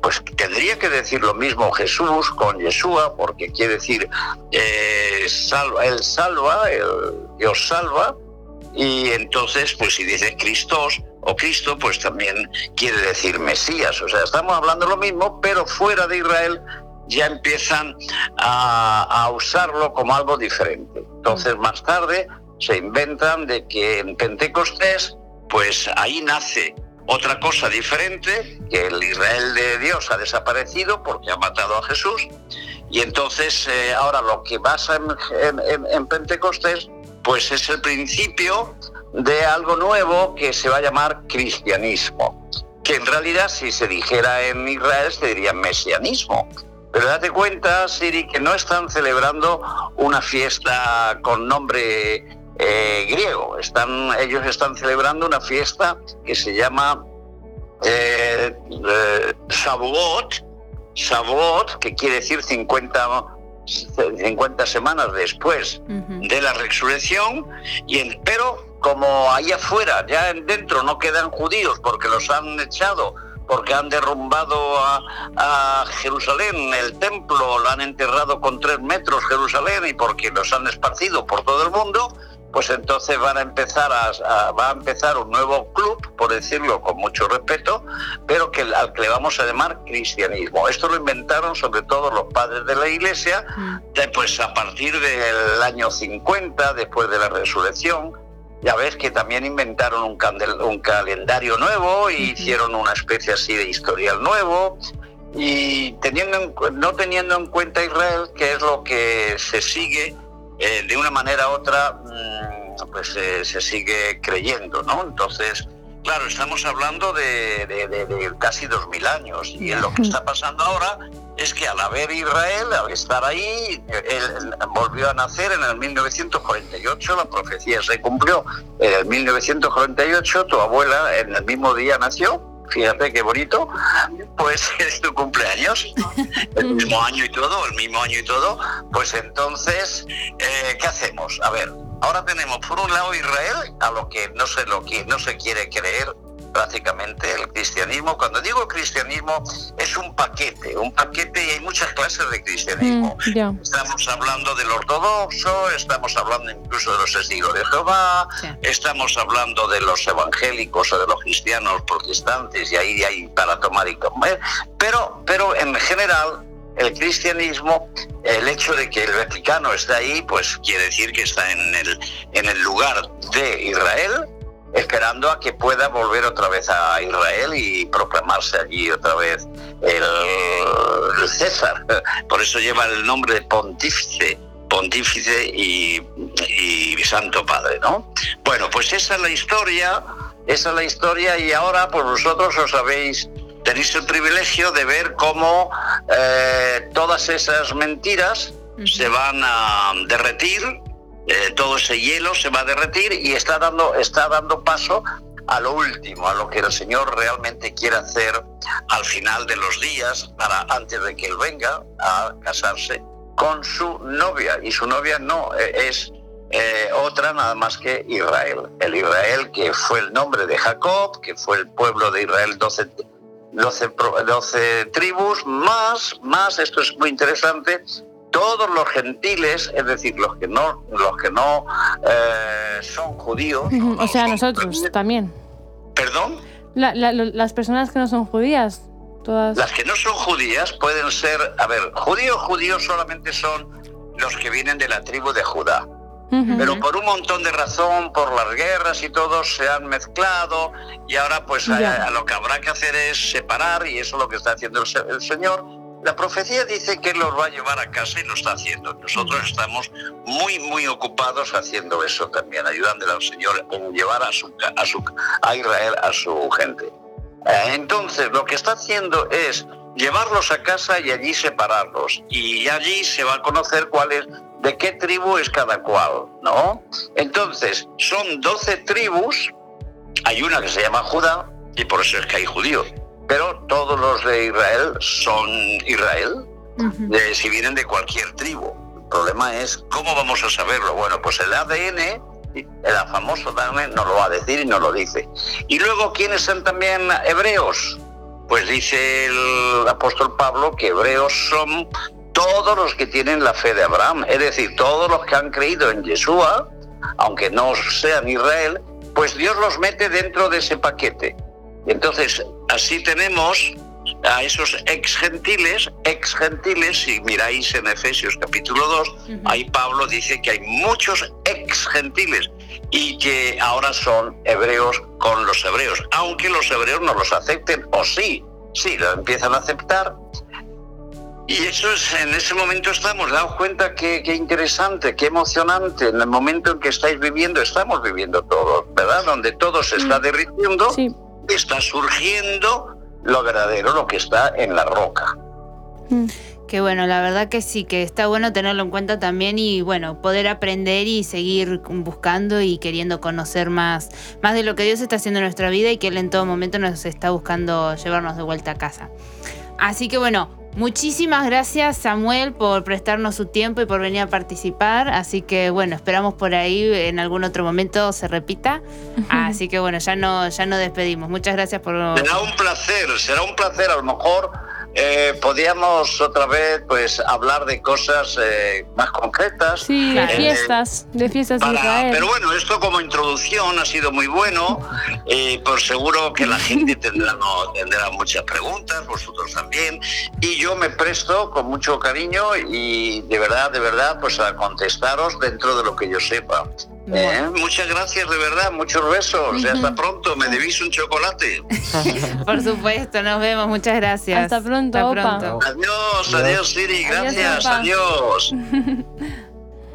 pues 0.02 0.24
tendría 0.38 0.80
que 0.80 0.90
decir 0.90 1.22
lo 1.22 1.34
mismo 1.34 1.70
Jesús 1.74 2.30
con 2.32 2.58
Yeshua, 2.60 3.16
porque 3.18 3.52
quiere 3.52 3.74
decir, 3.74 4.10
eh, 4.52 5.26
salva, 5.28 5.86
Él 5.86 6.02
salva, 6.02 6.64
Dios 7.38 7.68
salva. 7.68 8.16
Y 8.76 9.12
entonces, 9.12 9.74
pues 9.74 9.96
si 9.96 10.04
dice 10.04 10.36
Cristos 10.38 11.02
o 11.22 11.36
Cristo, 11.36 11.78
pues 11.78 12.00
también 12.00 12.50
quiere 12.76 12.98
decir 12.98 13.38
Mesías. 13.40 14.02
O 14.02 14.10
sea, 14.10 14.24
estamos 14.24 14.54
hablando 14.54 14.88
lo 14.88 14.98
mismo, 14.98 15.40
pero 15.42 15.66
fuera 15.66 16.08
de 16.08 16.18
Israel 16.18 16.62
ya 17.08 17.28
empiezan 17.28 17.96
a, 18.38 19.30
usarlo 19.34 19.94
como 19.94 20.16
algo 20.16 20.38
diferente. 20.38 21.06
Entonces 21.16 21.58
más 21.58 21.84
tarde 21.84 22.28
se 22.60 22.78
inventan 22.78 23.48
de 23.48 23.68
que 23.68 24.00
en 24.00 24.16
Pentecostés, 24.16 25.18
pues 25.50 25.90
ahí 25.96 26.22
nace 26.22 26.76
otra 27.08 27.40
cosa 27.40 27.68
diferente, 27.70 28.60
que 28.70 28.88
el 28.88 29.04
Israel 29.04 29.54
de 29.54 29.80
Dios 29.80 30.10
ha 30.12 30.18
desaparecido 30.18 31.04
porque 31.04 31.32
ha 31.32 31.38
matado 31.38 31.78
a 31.78 31.84
Jesús, 31.84 32.28
y 32.90 33.02
entonces 33.02 33.68
eh, 33.68 33.94
ahora 33.94 34.22
lo 34.22 34.44
que 34.44 34.60
pasa 34.60 34.96
en, 34.96 36.08
Pentecostés, 36.08 36.90
pues 37.24 37.52
es 37.52 37.68
el 37.70 37.82
principio 37.82 38.76
de 39.14 39.44
algo 39.46 39.76
nuevo 39.76 40.36
que 40.36 40.54
se 40.54 40.70
va 40.70 40.78
a 40.78 40.82
llamar 40.82 41.24
cristianismo, 41.28 42.50
que 42.84 42.96
en 42.96 43.06
realidad 43.06 43.50
si 43.50 43.72
se 43.72 43.88
dijera 43.88 44.44
en 44.44 44.68
Israel 44.68 45.12
se 45.12 45.28
diría 45.28 45.54
mesianismo, 45.54 46.48
pero 46.94 47.08
date 47.08 47.32
cuenta, 47.32 47.88
Siri, 47.88 48.28
que 48.28 48.40
no 48.40 48.54
están 48.54 48.88
celebrando 48.88 49.60
una 49.98 50.22
fiesta 50.22 51.20
con 51.24 51.48
nombre 51.48 52.24
eh, 52.60 53.08
griego. 53.10 53.58
Están, 53.58 54.12
ellos 54.20 54.46
están 54.46 54.78
celebrando 54.78 55.26
una 55.26 55.42
fiesta 55.42 55.98
que 56.24 56.36
se 56.36 56.54
llama 56.54 57.04
eh, 57.84 58.56
eh 58.70 59.34
Shavuot, 59.50 60.36
que 61.80 61.96
quiere 61.96 62.18
decir 62.18 62.44
50, 62.44 63.26
50 63.66 64.66
semanas 64.68 65.12
después 65.14 65.82
de 65.88 66.42
la 66.42 66.54
resurrección, 66.54 67.48
y 67.88 68.18
pero 68.24 68.64
como 68.82 69.32
ahí 69.32 69.52
afuera, 69.52 70.06
ya 70.08 70.32
dentro 70.32 70.84
no 70.84 71.00
quedan 71.00 71.32
judíos 71.32 71.80
porque 71.82 72.08
los 72.08 72.30
han 72.30 72.60
echado 72.60 73.16
porque 73.48 73.74
han 73.74 73.90
derrumbado 73.90 74.56
a, 74.80 75.86
Jerusalén, 76.02 76.74
el 76.74 76.98
templo, 77.00 77.60
lo 77.60 77.70
han 77.70 77.82
enterrado 77.82 78.40
con 78.42 78.60
tres 78.60 78.80
metros 78.80 79.24
Jerusalén 79.26 79.86
y 79.88 79.94
porque 79.94 80.32
los 80.32 80.52
han 80.54 80.68
esparcido 80.68 81.26
por 81.26 81.44
todo 81.44 81.64
el 81.64 81.72
mundo, 81.72 82.16
pues 82.52 82.70
entonces 82.70 83.20
van 83.20 83.38
a 83.38 83.42
empezar 83.42 83.92
a, 83.92 84.52
va 84.52 84.70
a 84.70 84.72
empezar 84.74 85.18
un 85.18 85.32
nuevo 85.32 85.72
club, 85.74 86.16
por 86.16 86.32
decirlo 86.32 86.82
con 86.82 86.98
mucho 86.98 87.28
respeto, 87.28 87.84
pero 88.28 88.52
que 88.52 88.62
al 88.62 88.94
que 88.94 89.02
le 89.02 89.10
vamos 89.10 89.40
a 89.40 89.46
llamar 89.46 89.80
cristianismo. 89.86 90.68
Esto 90.68 90.88
lo 90.88 90.98
inventaron 90.98 91.56
sobre 91.56 91.82
todo 91.84 92.12
los 92.12 92.26
padres 92.34 92.66
de 92.66 92.76
la 92.76 92.88
Iglesia, 92.88 93.46
mm. 93.58 93.78
pues 94.14 94.40
a 94.40 94.54
partir 94.54 94.98
del 95.00 95.64
año 95.64 95.90
50, 95.90 96.74
después 96.74 97.10
de 97.10 97.18
la 97.18 97.30
resurrección, 97.30 98.14
ya 98.64 98.76
ves 98.76 98.96
que 98.96 99.12
también 99.12 99.46
inventaron 99.46 100.04
un, 100.04 100.18
un 100.62 100.80
calendario 100.80 101.58
nuevo 101.58 102.10
y 102.10 102.32
hicieron 102.32 102.74
una 102.74 102.94
especie 102.94 103.34
así 103.34 103.54
de 103.54 103.70
historial 103.70 104.24
nuevo. 104.24 104.78
Y 105.36 105.94
teniendo 105.94 106.54
no 106.72 106.94
teniendo 106.94 107.36
en 107.36 107.48
cuenta 107.48 107.84
Israel, 107.84 108.30
que 108.36 108.54
es 108.54 108.62
lo 108.62 108.84
que 108.84 109.36
se 109.38 109.62
sigue 109.62 110.16
eh, 110.60 110.84
de 110.88 110.98
una 110.98 111.12
manera 111.12 111.50
u 111.50 111.54
otra, 111.54 112.00
mm, 112.06 112.90
pues 112.92 113.16
eh, 113.18 113.44
se 113.44 113.60
sigue 113.60 114.22
creyendo, 114.22 114.84
¿no? 114.84 115.04
Entonces, 115.04 115.68
claro, 116.04 116.28
estamos 116.28 116.64
hablando 116.66 117.12
de, 117.14 117.66
de 117.68 118.32
casi 118.40 118.68
dos 118.68 118.88
mil 118.88 119.06
años. 119.08 119.50
Y 119.60 119.74
lo 119.74 119.94
que 119.94 120.04
está 120.04 120.24
pasando 120.24 120.64
ahora 120.64 121.00
es 121.38 121.54
que 121.54 121.68
al 121.68 121.80
haber 121.80 122.12
Israel, 122.12 122.74
al 122.74 122.92
estar 122.92 123.24
ahí, 123.24 123.84
él 123.88 124.56
volvió 124.74 125.10
a 125.10 125.14
nacer 125.14 125.52
en 125.52 125.64
el 125.64 125.78
1948, 125.78 127.16
la 127.16 127.26
profecía 127.26 127.82
se 127.82 128.00
cumplió. 128.02 128.44
En 128.80 128.94
el 128.94 129.06
1948, 129.06 130.46
tu 130.46 130.60
abuela 130.60 131.18
en 131.18 131.36
el 131.36 131.44
mismo 131.46 131.74
día 131.74 131.98
nació, 131.98 132.42
fíjate 132.70 133.12
qué 133.12 133.22
bonito, 133.22 133.68
pues 134.38 134.70
es 134.80 135.02
tu 135.02 135.14
cumpleaños, 135.14 135.94
el 136.56 136.76
mismo 136.76 137.02
año 137.02 137.26
y 137.26 137.30
todo, 137.30 137.66
el 137.68 137.76
mismo 137.76 138.02
año 138.02 138.20
y 138.20 138.24
todo, 138.24 138.60
pues 138.92 139.14
entonces, 139.14 140.06
eh, 140.10 140.78
¿qué 140.80 140.88
hacemos? 140.88 141.40
A 141.44 141.50
ver, 141.52 141.72
ahora 142.02 142.24
tenemos 142.26 142.60
por 142.68 142.80
un 142.80 142.92
lado 142.92 143.14
Israel, 143.14 143.74
a 143.80 143.92
lo 143.92 144.10
que 144.10 144.30
no 144.36 144.46
se, 144.48 144.66
lo 144.66 144.84
que 144.84 145.06
no 145.06 145.20
se 145.20 145.38
quiere 145.38 145.70
creer, 145.70 146.14
prácticamente 146.54 147.32
el 147.34 147.50
cristianismo. 147.50 148.18
Cuando 148.18 148.42
digo 148.42 148.68
cristianismo 148.68 149.44
es 149.78 149.98
un 149.98 150.16
paquete, 150.16 150.78
un 150.78 150.94
paquete 150.94 151.44
y 151.44 151.50
hay 151.52 151.60
muchas 151.60 151.92
clases 151.94 152.30
de 152.30 152.44
cristianismo. 152.44 153.18
Mm, 153.18 153.62
estamos 153.62 154.08
hablando 154.08 154.56
del 154.56 154.70
ortodoxo, 154.72 155.70
estamos 155.72 156.16
hablando 156.16 156.52
incluso 156.52 156.92
de 156.94 157.00
los 157.00 157.12
testigos 157.12 157.54
de 157.54 157.66
Jehová, 157.66 158.28
estamos 158.62 159.18
hablando 159.18 159.68
de 159.68 159.82
los 159.82 160.06
evangélicos 160.08 160.94
o 160.94 161.00
de 161.00 161.08
los 161.08 161.20
cristianos 161.22 161.82
protestantes 161.82 162.72
y 162.72 162.78
ahí 162.78 163.04
hay 163.04 163.28
para 163.30 163.60
tomar 163.60 163.88
y 163.88 163.96
comer. 163.96 164.40
Pero, 164.78 165.24
pero 165.26 165.56
en 165.56 165.74
general 165.76 166.44
el 166.78 166.94
cristianismo, 166.94 167.90
el 168.24 168.48
hecho 168.48 168.74
de 168.74 168.90
que 168.90 169.04
el 169.04 169.14
Vaticano 169.14 169.74
está 169.74 169.98
ahí, 169.98 170.24
pues 170.28 170.58
quiere 170.64 170.86
decir 170.86 171.12
que 171.12 171.22
está 171.22 171.52
en 171.52 171.76
el, 171.76 172.00
en 172.34 172.46
el 172.48 172.62
lugar 172.64 173.10
de 173.34 173.64
Israel, 173.64 174.26
esperando 174.74 175.30
a 175.30 175.40
que 175.40 175.54
pueda 175.54 175.88
volver 175.88 176.26
otra 176.26 176.50
vez 176.50 176.70
a 176.70 177.02
Israel 177.02 177.52
y 177.54 177.86
proclamarse 177.86 178.58
allí 178.58 178.90
otra 178.92 179.16
vez 179.16 179.48
el, 179.82 180.04
César. 181.28 181.86
Por 182.28 182.42
eso 182.42 182.60
lleva 182.60 182.86
el 182.86 183.06
nombre 183.06 183.36
de 183.36 183.42
pontífice, 183.44 184.38
pontífice 184.70 185.46
y, 185.46 186.02
santo 187.04 187.46
padre, 187.46 187.80
¿no? 187.82 188.14
Bueno, 188.44 188.70
pues 188.70 188.92
esa 188.94 189.16
es 189.16 189.22
la 189.22 189.30
historia, 189.30 190.04
esa 190.48 190.70
es 190.70 190.76
la 190.76 190.84
historia 190.84 191.38
y 191.38 191.52
ahora 191.52 191.90
pues 191.90 192.04
vosotros 192.04 192.58
os 192.58 192.74
habéis 192.74 193.30
tenéis 193.64 193.94
el 193.96 194.06
privilegio 194.06 194.72
de 194.72 194.86
ver 194.86 195.14
cómo 195.16 195.70
eh, 196.10 196.90
todas 196.94 197.30
esas 197.30 197.74
mentiras 197.76 198.54
se 198.86 199.08
van 199.08 199.42
a 199.44 199.94
derretir 200.08 200.83
eh, 201.28 201.52
todo 201.56 201.78
ese 201.78 202.00
hielo 202.00 202.36
se 202.36 202.50
va 202.50 202.62
a 202.62 202.66
derretir 202.66 203.14
y 203.14 203.34
está 203.34 203.60
dando, 203.60 203.96
está 203.96 204.28
dando 204.28 204.64
paso 204.64 205.04
a 205.48 205.60
lo 205.60 205.74
último, 205.74 206.28
a 206.28 206.34
lo 206.34 206.50
que 206.50 206.60
el 206.60 206.72
Señor 206.72 207.16
realmente 207.18 207.74
quiere 207.74 207.98
hacer 207.98 208.44
al 208.90 209.06
final 209.06 209.46
de 209.46 209.56
los 209.56 209.80
días, 209.80 210.34
para 210.38 210.62
antes 210.70 211.02
de 211.04 211.16
que 211.16 211.28
Él 211.28 211.38
venga 211.38 211.84
a 212.00 212.34
casarse 212.42 213.04
con 213.36 213.64
su 213.64 214.00
novia. 214.00 214.60
Y 214.64 214.72
su 214.72 214.88
novia 214.88 215.20
no 215.20 215.54
eh, 215.56 215.88
es 215.90 216.12
eh, 216.52 216.90
otra 216.94 217.34
nada 217.34 217.56
más 217.56 217.78
que 217.78 218.06
Israel. 218.08 218.70
El 218.80 218.96
Israel 218.96 219.52
que 219.52 219.74
fue 219.74 220.00
el 220.00 220.14
nombre 220.14 220.46
de 220.46 220.58
Jacob, 220.58 221.20
que 221.22 221.36
fue 221.36 221.58
el 221.58 221.70
pueblo 221.70 222.12
de 222.12 222.24
Israel, 222.24 222.58
12, 222.58 222.90
12 223.54 224.86
tribus, 224.86 225.46
más, 225.46 226.20
más, 226.22 226.60
esto 226.60 226.82
es 226.82 226.96
muy 226.98 227.10
interesante, 227.10 227.84
todos 228.34 228.70
los 228.72 228.86
gentiles, 228.90 229.72
es 229.74 229.86
decir, 229.86 230.16
los 230.18 230.36
que 230.38 230.48
no, 230.48 230.84
los 230.92 231.16
que 231.22 231.32
no 231.32 231.66
eh, 232.06 232.80
son 232.82 233.14
judíos. 233.14 233.72
o 234.00 234.08
sea, 234.08 234.28
nosotros 234.28 234.84
también. 234.92 235.32
¿Perdón? 235.96 236.42
las 236.76 237.54
personas 237.54 237.92
que 237.92 238.00
no 238.00 238.08
son 238.08 238.26
judías. 238.26 238.82
Todas... 239.24 239.56
Las 239.56 239.72
que 239.72 239.86
no 239.86 239.96
son 239.96 240.14
judías 240.14 240.74
pueden 240.74 241.10
ser, 241.12 241.40
a 241.60 241.68
ver, 241.68 241.94
judíos, 241.94 242.36
judíos 242.38 242.84
solamente 242.84 243.32
son 243.32 243.70
los 244.18 244.36
que 244.36 244.50
vienen 244.50 244.78
de 244.80 244.90
la 244.90 245.02
tribu 245.04 245.32
de 245.32 245.44
Judá. 245.44 245.88
Pero 246.58 246.80
por 246.80 246.98
un 246.98 247.06
montón 247.06 247.44
de 247.44 247.52
razón, 247.52 248.12
por 248.12 248.34
las 248.34 248.56
guerras 248.56 249.04
y 249.04 249.10
todo, 249.10 249.44
se 249.44 249.70
han 249.70 249.86
mezclado 249.86 250.72
y 251.08 251.16
ahora 251.16 251.46
pues 251.46 251.70
a, 251.70 252.10
lo 252.10 252.26
que 252.26 252.34
habrá 252.34 252.60
que 252.60 252.72
hacer 252.72 252.96
es 252.96 253.30
separar 253.30 253.86
y 253.86 254.00
eso 254.00 254.16
es 254.16 254.24
lo 254.24 254.28
que 254.28 254.38
está 254.38 254.54
haciendo 254.54 254.82
el 254.82 255.22
Señor 255.22 255.83
la 256.04 256.16
profecía 256.16 256.66
dice 256.66 257.00
que 257.00 257.12
Él 257.12 257.20
los 257.20 257.38
va 257.38 257.46
a 257.46 257.50
llevar 257.50 257.80
a 257.80 257.90
casa 257.90 258.20
y 258.20 258.24
lo 258.24 258.34
está 258.34 258.54
haciendo. 258.54 258.94
Nosotros 258.94 259.42
estamos 259.46 259.92
muy, 260.26 260.60
muy 260.60 260.88
ocupados 260.88 261.54
haciendo 261.54 262.04
eso 262.04 262.30
también, 262.30 262.68
ayudándole 262.68 263.14
al 263.14 263.22
Señor 263.22 263.66
en 263.72 263.94
llevar 263.94 264.22
a, 264.24 264.32
su, 264.32 264.54
a, 264.76 264.86
su, 264.86 265.04
a 265.42 265.56
Israel, 265.56 265.96
a 266.02 266.12
su 266.12 266.50
gente. 266.52 266.86
Eh, 267.46 267.74
entonces, 267.74 268.30
lo 268.32 268.44
que 268.46 268.56
está 268.56 268.74
haciendo 268.74 269.30
es 269.30 269.66
llevarlos 269.96 270.52
a 270.52 270.62
casa 270.62 271.00
y 271.00 271.12
allí 271.12 271.34
separarlos. 271.34 272.24
Y 272.30 272.68
allí 272.68 273.04
se 273.04 273.24
va 273.24 273.36
a 273.36 273.42
conocer 273.42 273.90
cuál 273.90 274.12
es, 274.12 274.28
de 274.62 274.78
qué 274.78 274.94
tribu 274.94 275.38
es 275.38 275.50
cada 275.50 275.82
cual, 275.84 276.26
¿no? 276.42 276.84
Entonces, 277.16 277.88
son 277.98 278.42
12 278.42 278.78
tribus, 278.78 279.52
hay 280.26 280.42
una 280.42 280.62
que 280.62 280.70
se 280.70 280.82
llama 280.82 281.04
Judá, 281.04 281.50
y 281.76 281.86
por 281.86 282.02
eso 282.02 282.18
es 282.18 282.26
que 282.26 282.38
hay 282.38 282.46
judíos. 282.46 282.88
Pero 283.28 283.56
todos 283.68 284.00
los 284.00 284.24
de 284.26 284.46
Israel 284.46 284.94
son 285.00 285.50
Israel, 285.86 286.46
de- 286.78 287.36
si 287.36 287.50
vienen 287.50 287.76
de 287.76 287.84
cualquier 287.86 288.32
tribu. 288.34 288.74
El 288.98 289.10
problema 289.10 289.56
es 289.56 289.84
cómo 289.92 290.14
vamos 290.16 290.44
a 290.44 290.50
saberlo. 290.50 290.94
Bueno, 290.96 291.22
pues 291.22 291.40
el 291.40 291.54
ADN, 291.54 292.22
el 292.56 292.96
famoso 293.12 293.50
ADN, 293.50 293.94
nos 293.96 294.08
lo 294.08 294.16
va 294.16 294.26
a 294.26 294.30
decir 294.30 294.60
y 294.60 294.66
nos 294.66 294.80
lo 294.82 294.92
dice. 294.92 295.28
Y 295.68 295.80
luego, 295.80 296.12
¿quiénes 296.14 296.42
son 296.42 296.64
también 296.64 297.10
hebreos? 297.26 298.00
Pues 298.50 298.68
dice 298.68 299.26
el 299.28 299.88
apóstol 299.88 300.36
Pablo 300.36 300.76
que 300.76 300.88
hebreos 300.88 301.32
son 301.50 301.88
todos 302.34 302.76
los 302.76 302.94
que 302.96 303.06
tienen 303.08 303.44
la 303.44 303.54
fe 303.54 303.74
de 303.76 303.84
Abraham, 303.84 304.26
es 304.28 304.40
decir, 304.40 304.76
todos 304.76 305.10
los 305.10 305.24
que 305.26 305.36
han 305.36 305.52
creído 305.52 305.90
en 305.92 306.04
Yeshua, 306.04 306.68
aunque 307.18 307.50
no 307.52 307.74
sean 307.76 308.28
Israel, 308.28 308.82
pues 309.14 309.36
Dios 309.38 309.56
los 309.58 309.78
mete 309.80 310.10
dentro 310.10 310.50
de 310.50 310.58
ese 310.58 310.76
paquete. 310.78 311.36
Entonces, 311.88 312.44
así 312.70 313.02
tenemos 313.04 313.74
a 314.24 314.44
esos 314.44 314.76
ex 314.86 315.16
gentiles, 315.18 315.90
ex 316.06 316.36
gentiles, 316.36 316.98
si 316.98 317.22
miráis 317.22 317.74
en 317.76 317.88
Efesios 317.88 318.38
capítulo 318.40 318.86
2, 318.88 319.10
Ujú. 319.10 319.42
ahí 319.46 319.70
Pablo 319.70 320.08
dice 320.08 320.42
que 320.42 320.52
hay 320.52 320.60
muchos 320.62 321.32
ex 321.46 321.88
gentiles 321.88 322.50
y 322.92 323.18
que 323.18 323.58
ahora 323.62 323.92
son 323.94 324.36
hebreos 324.46 325.02
con 325.20 325.46
los 325.46 325.64
hebreos, 325.66 326.04
aunque 326.12 326.50
los 326.50 326.70
hebreos 326.70 327.02
no 327.02 327.14
los 327.14 327.32
acepten, 327.34 327.86
o 327.92 328.04
sí, 328.04 328.44
sí, 328.74 328.98
lo 328.98 329.14
empiezan 329.14 329.54
a 329.54 329.58
aceptar. 329.58 330.16
Y 331.46 331.66
eso 331.66 331.92
es, 331.92 332.14
en 332.14 332.34
ese 332.34 332.54
momento 332.54 332.92
estamos, 332.92 333.30
daos 333.30 333.56
cuenta 333.56 333.96
que, 333.96 334.24
qué 334.24 334.34
interesante, 334.34 335.14
qué 335.16 335.26
emocionante, 335.26 336.08
en 336.08 336.22
el 336.22 336.28
momento 336.28 336.72
en 336.72 336.80
que 336.80 336.88
estáis 336.90 337.20
viviendo, 337.20 337.62
estamos 337.62 338.02
viviendo 338.02 338.44
todos, 338.44 338.86
¿verdad? 338.96 339.26
Donde 339.26 339.52
todo 339.54 339.84
se 339.84 339.98
está 339.98 340.20
derritiendo, 340.20 340.92
Sí. 340.94 341.14
Está 341.50 341.82
surgiendo 341.82 342.98
lo 343.24 343.44
verdadero, 343.44 343.94
lo 343.94 344.08
que 344.08 344.18
está 344.18 344.54
en 344.56 344.76
la 344.76 344.86
roca. 344.86 345.38
Mm. 346.10 346.26
Que 346.68 346.82
bueno, 346.82 347.06
la 347.06 347.22
verdad 347.22 347.50
que 347.50 347.62
sí, 347.62 347.84
que 347.84 348.02
está 348.02 348.26
bueno 348.26 348.52
tenerlo 348.52 348.82
en 348.82 348.90
cuenta 348.90 349.20
también 349.20 349.60
y 349.60 349.82
bueno, 349.82 350.22
poder 350.22 350.48
aprender 350.48 351.08
y 351.08 351.24
seguir 351.24 351.82
buscando 351.88 352.62
y 352.62 352.80
queriendo 352.80 353.22
conocer 353.22 353.70
más, 353.70 354.10
más 354.42 354.56
de 354.56 354.64
lo 354.64 354.74
que 354.74 354.84
Dios 354.84 355.00
está 355.00 355.18
haciendo 355.18 355.40
en 355.40 355.46
nuestra 355.46 355.70
vida 355.70 355.92
y 355.92 355.98
que 355.98 356.08
Él 356.08 356.18
en 356.18 356.32
todo 356.32 356.46
momento 356.46 356.80
nos 356.80 357.06
está 357.06 357.30
buscando 357.30 357.96
llevarnos 357.96 358.38
de 358.38 358.44
vuelta 358.44 358.72
a 358.72 358.76
casa. 358.76 359.12
Así 359.78 360.08
que 360.08 360.18
bueno, 360.18 360.50
muchísimas 360.76 361.46
gracias 361.46 361.98
Samuel 361.98 362.54
por 362.54 362.84
prestarnos 362.84 363.36
su 363.36 363.46
tiempo 363.46 363.82
y 363.82 363.86
por 363.86 364.02
venir 364.02 364.22
a 364.22 364.28
participar. 364.28 365.10
Así 365.10 365.42
que 365.42 365.70
bueno, 365.70 365.96
esperamos 365.96 366.34
por 366.34 366.56
ahí 366.56 366.92
en 366.94 367.20
algún 367.20 367.44
otro 367.44 367.64
momento 367.64 368.12
se 368.14 368.28
repita. 368.28 368.82
Así 369.30 369.68
que 369.68 369.80
bueno, 369.80 369.98
ya 370.00 370.16
no, 370.16 370.48
ya 370.48 370.66
nos 370.66 370.80
despedimos. 370.80 371.30
Muchas 371.30 371.56
gracias 371.56 371.82
por... 371.82 371.94
Será 372.18 372.40
un 372.40 372.56
placer, 372.56 373.10
será 373.18 373.42
un 373.44 373.56
placer. 373.56 373.90
A 373.92 373.96
lo 373.98 374.04
mejor 374.04 374.52
eh, 374.96 375.38
podíamos 375.42 376.22
otra 376.22 376.46
vez 376.46 376.84
pues 376.88 377.20
hablar 377.20 377.66
de 377.66 377.82
cosas 377.82 378.38
eh, 378.42 378.86
más 378.96 379.10
concretas. 379.12 379.82
Sí, 379.82 380.10
de 380.10 380.14
Claro. 380.14 380.36
fiestas, 380.38 381.08
de 381.14 381.30
fiestas 381.30 381.62
de 381.62 381.74
Israel. 381.74 382.10
pero 382.14 382.28
bueno, 382.28 382.54
esto 382.54 382.80
como 382.80 383.02
introducción 383.02 383.80
ha 383.80 383.86
sido 383.86 384.12
muy 384.12 384.28
bueno. 384.28 384.80
Eh, 385.26 385.62
por 385.66 385.82
seguro 385.82 386.34
que 386.34 386.46
la 386.46 386.60
gente 386.60 386.96
tendrá, 386.96 387.34
no, 387.34 387.72
tendrá 387.74 388.10
muchas 388.12 388.44
preguntas, 388.44 389.06
vosotros 389.08 389.52
también. 389.54 390.00
Y 390.42 390.58
yo 390.58 390.76
me 390.76 390.90
presto 390.90 391.50
con 391.52 391.66
mucho 391.68 391.98
cariño 392.00 392.56
y 392.56 393.22
de 393.22 393.40
verdad, 393.40 393.72
de 393.72 393.80
verdad, 393.80 394.20
pues 394.20 394.40
a 394.40 394.56
contestaros 394.56 395.40
dentro 395.40 395.76
de 395.78 395.84
lo 395.84 395.96
que 395.96 396.10
yo 396.10 396.20
sepa. 396.20 396.64
Eh, 397.12 397.50
Muchas 397.60 397.88
gracias, 397.90 398.30
de 398.30 398.38
verdad, 398.38 398.72
muchos 398.72 399.10
besos. 399.10 399.62
Y 399.62 399.68
hasta 399.68 399.94
pronto. 399.94 400.36
Me 400.36 400.48
debís 400.48 400.80
un 400.82 400.90
chocolate. 400.90 401.62
Por 402.46 402.64
supuesto, 402.64 403.22
nos 403.22 403.40
vemos. 403.42 403.68
Muchas 403.68 403.96
gracias. 403.96 404.44
Hasta 404.44 404.62
pronto, 404.62 405.10
opa. 405.10 405.36
Adiós, 405.66 406.34
adiós, 406.34 406.70
Siri. 406.70 407.06
Adiós, 407.06 407.34
Gracias, 407.36 407.66
adiós. 407.66 408.54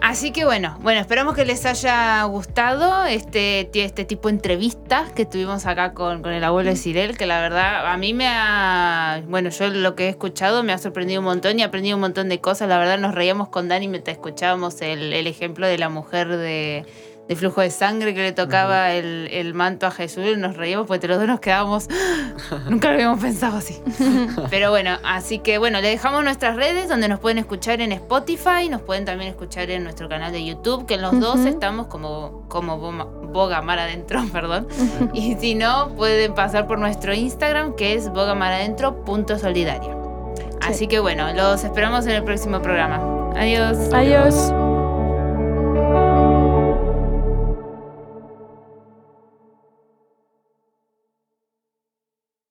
Así 0.00 0.30
que 0.30 0.44
bueno, 0.44 0.78
bueno, 0.80 1.00
esperamos 1.00 1.34
que 1.34 1.44
les 1.44 1.66
haya 1.66 2.22
gustado 2.24 3.04
este, 3.04 3.68
este 3.74 4.04
tipo 4.04 4.28
de 4.28 4.34
entrevistas 4.34 5.12
que 5.12 5.26
tuvimos 5.26 5.66
acá 5.66 5.92
con, 5.92 6.22
con 6.22 6.32
el 6.32 6.44
abuelo 6.44 6.70
de 6.70 6.76
Cirel, 6.76 7.18
que 7.18 7.26
la 7.26 7.40
verdad 7.40 7.86
a 7.92 7.96
mí 7.96 8.14
me 8.14 8.28
ha, 8.28 9.22
bueno, 9.26 9.50
yo 9.50 9.68
lo 9.68 9.96
que 9.96 10.06
he 10.06 10.08
escuchado 10.08 10.62
me 10.62 10.72
ha 10.72 10.78
sorprendido 10.78 11.20
un 11.20 11.26
montón 11.26 11.58
y 11.58 11.62
he 11.62 11.64
aprendido 11.64 11.96
un 11.96 12.00
montón 12.00 12.28
de 12.28 12.40
cosas. 12.40 12.68
La 12.68 12.78
verdad 12.78 12.98
nos 12.98 13.14
reíamos 13.14 13.48
con 13.48 13.68
Dani 13.68 13.88
mientras 13.88 14.16
escuchábamos 14.16 14.80
el, 14.82 15.12
el 15.12 15.26
ejemplo 15.26 15.66
de 15.66 15.78
la 15.78 15.88
mujer 15.88 16.28
de, 16.28 16.86
de 17.28 17.36
flujo 17.36 17.60
de 17.60 17.70
sangre 17.70 18.14
que 18.14 18.22
le 18.22 18.32
tocaba 18.32 18.92
el, 18.92 19.28
el 19.30 19.52
manto 19.54 19.86
a 19.86 19.90
Jesús 19.90 20.24
y 20.26 20.36
nos 20.36 20.56
reíamos 20.56 20.86
porque 20.86 21.06
los 21.08 21.18
dos 21.18 21.26
nos 21.28 21.40
quedábamos, 21.40 21.88
nunca 22.70 22.88
lo 22.88 22.94
habíamos 22.94 23.20
pensado 23.20 23.58
así. 23.58 23.80
Pero 24.50 24.70
bueno, 24.70 24.96
así 25.04 25.38
que 25.40 25.58
bueno, 25.58 25.80
le 25.80 25.88
dejamos 25.90 26.24
nuestras 26.24 26.56
redes 26.56 26.88
donde 26.88 27.06
nos 27.08 27.20
pueden 27.20 27.38
escuchar 27.38 27.80
en 27.82 27.92
Spotify, 27.92 28.68
nos 28.70 28.80
pueden 28.82 29.04
también 29.04 29.30
escuchar 29.30 29.70
en 29.70 29.84
nuestro 29.84 30.08
canal 30.08 30.32
de 30.32 30.44
YouTube, 30.44 30.86
que 30.86 30.94
en 30.94 31.02
los 31.02 31.20
dos 31.20 31.40
estamos 31.40 31.86
como, 31.88 32.44
como 32.48 32.78
Boma- 32.78 33.04
Boga 33.04 33.60
Mar 33.60 33.78
Adentro, 33.78 34.22
perdón. 34.32 34.66
Y 35.12 35.34
si 35.36 35.54
no, 35.54 35.88
pueden 35.96 36.34
pasar 36.34 36.66
por 36.66 36.78
nuestro 36.78 37.12
Instagram, 37.12 37.76
que 37.76 37.92
es 37.92 38.08
bogamaradentro.solidaria. 38.08 39.94
Así 40.62 40.86
que 40.88 40.98
bueno, 40.98 41.32
los 41.34 41.62
esperamos 41.62 42.06
en 42.06 42.12
el 42.12 42.24
próximo 42.24 42.60
programa. 42.62 43.00
Adiós. 43.36 43.76
Adiós. 43.92 44.67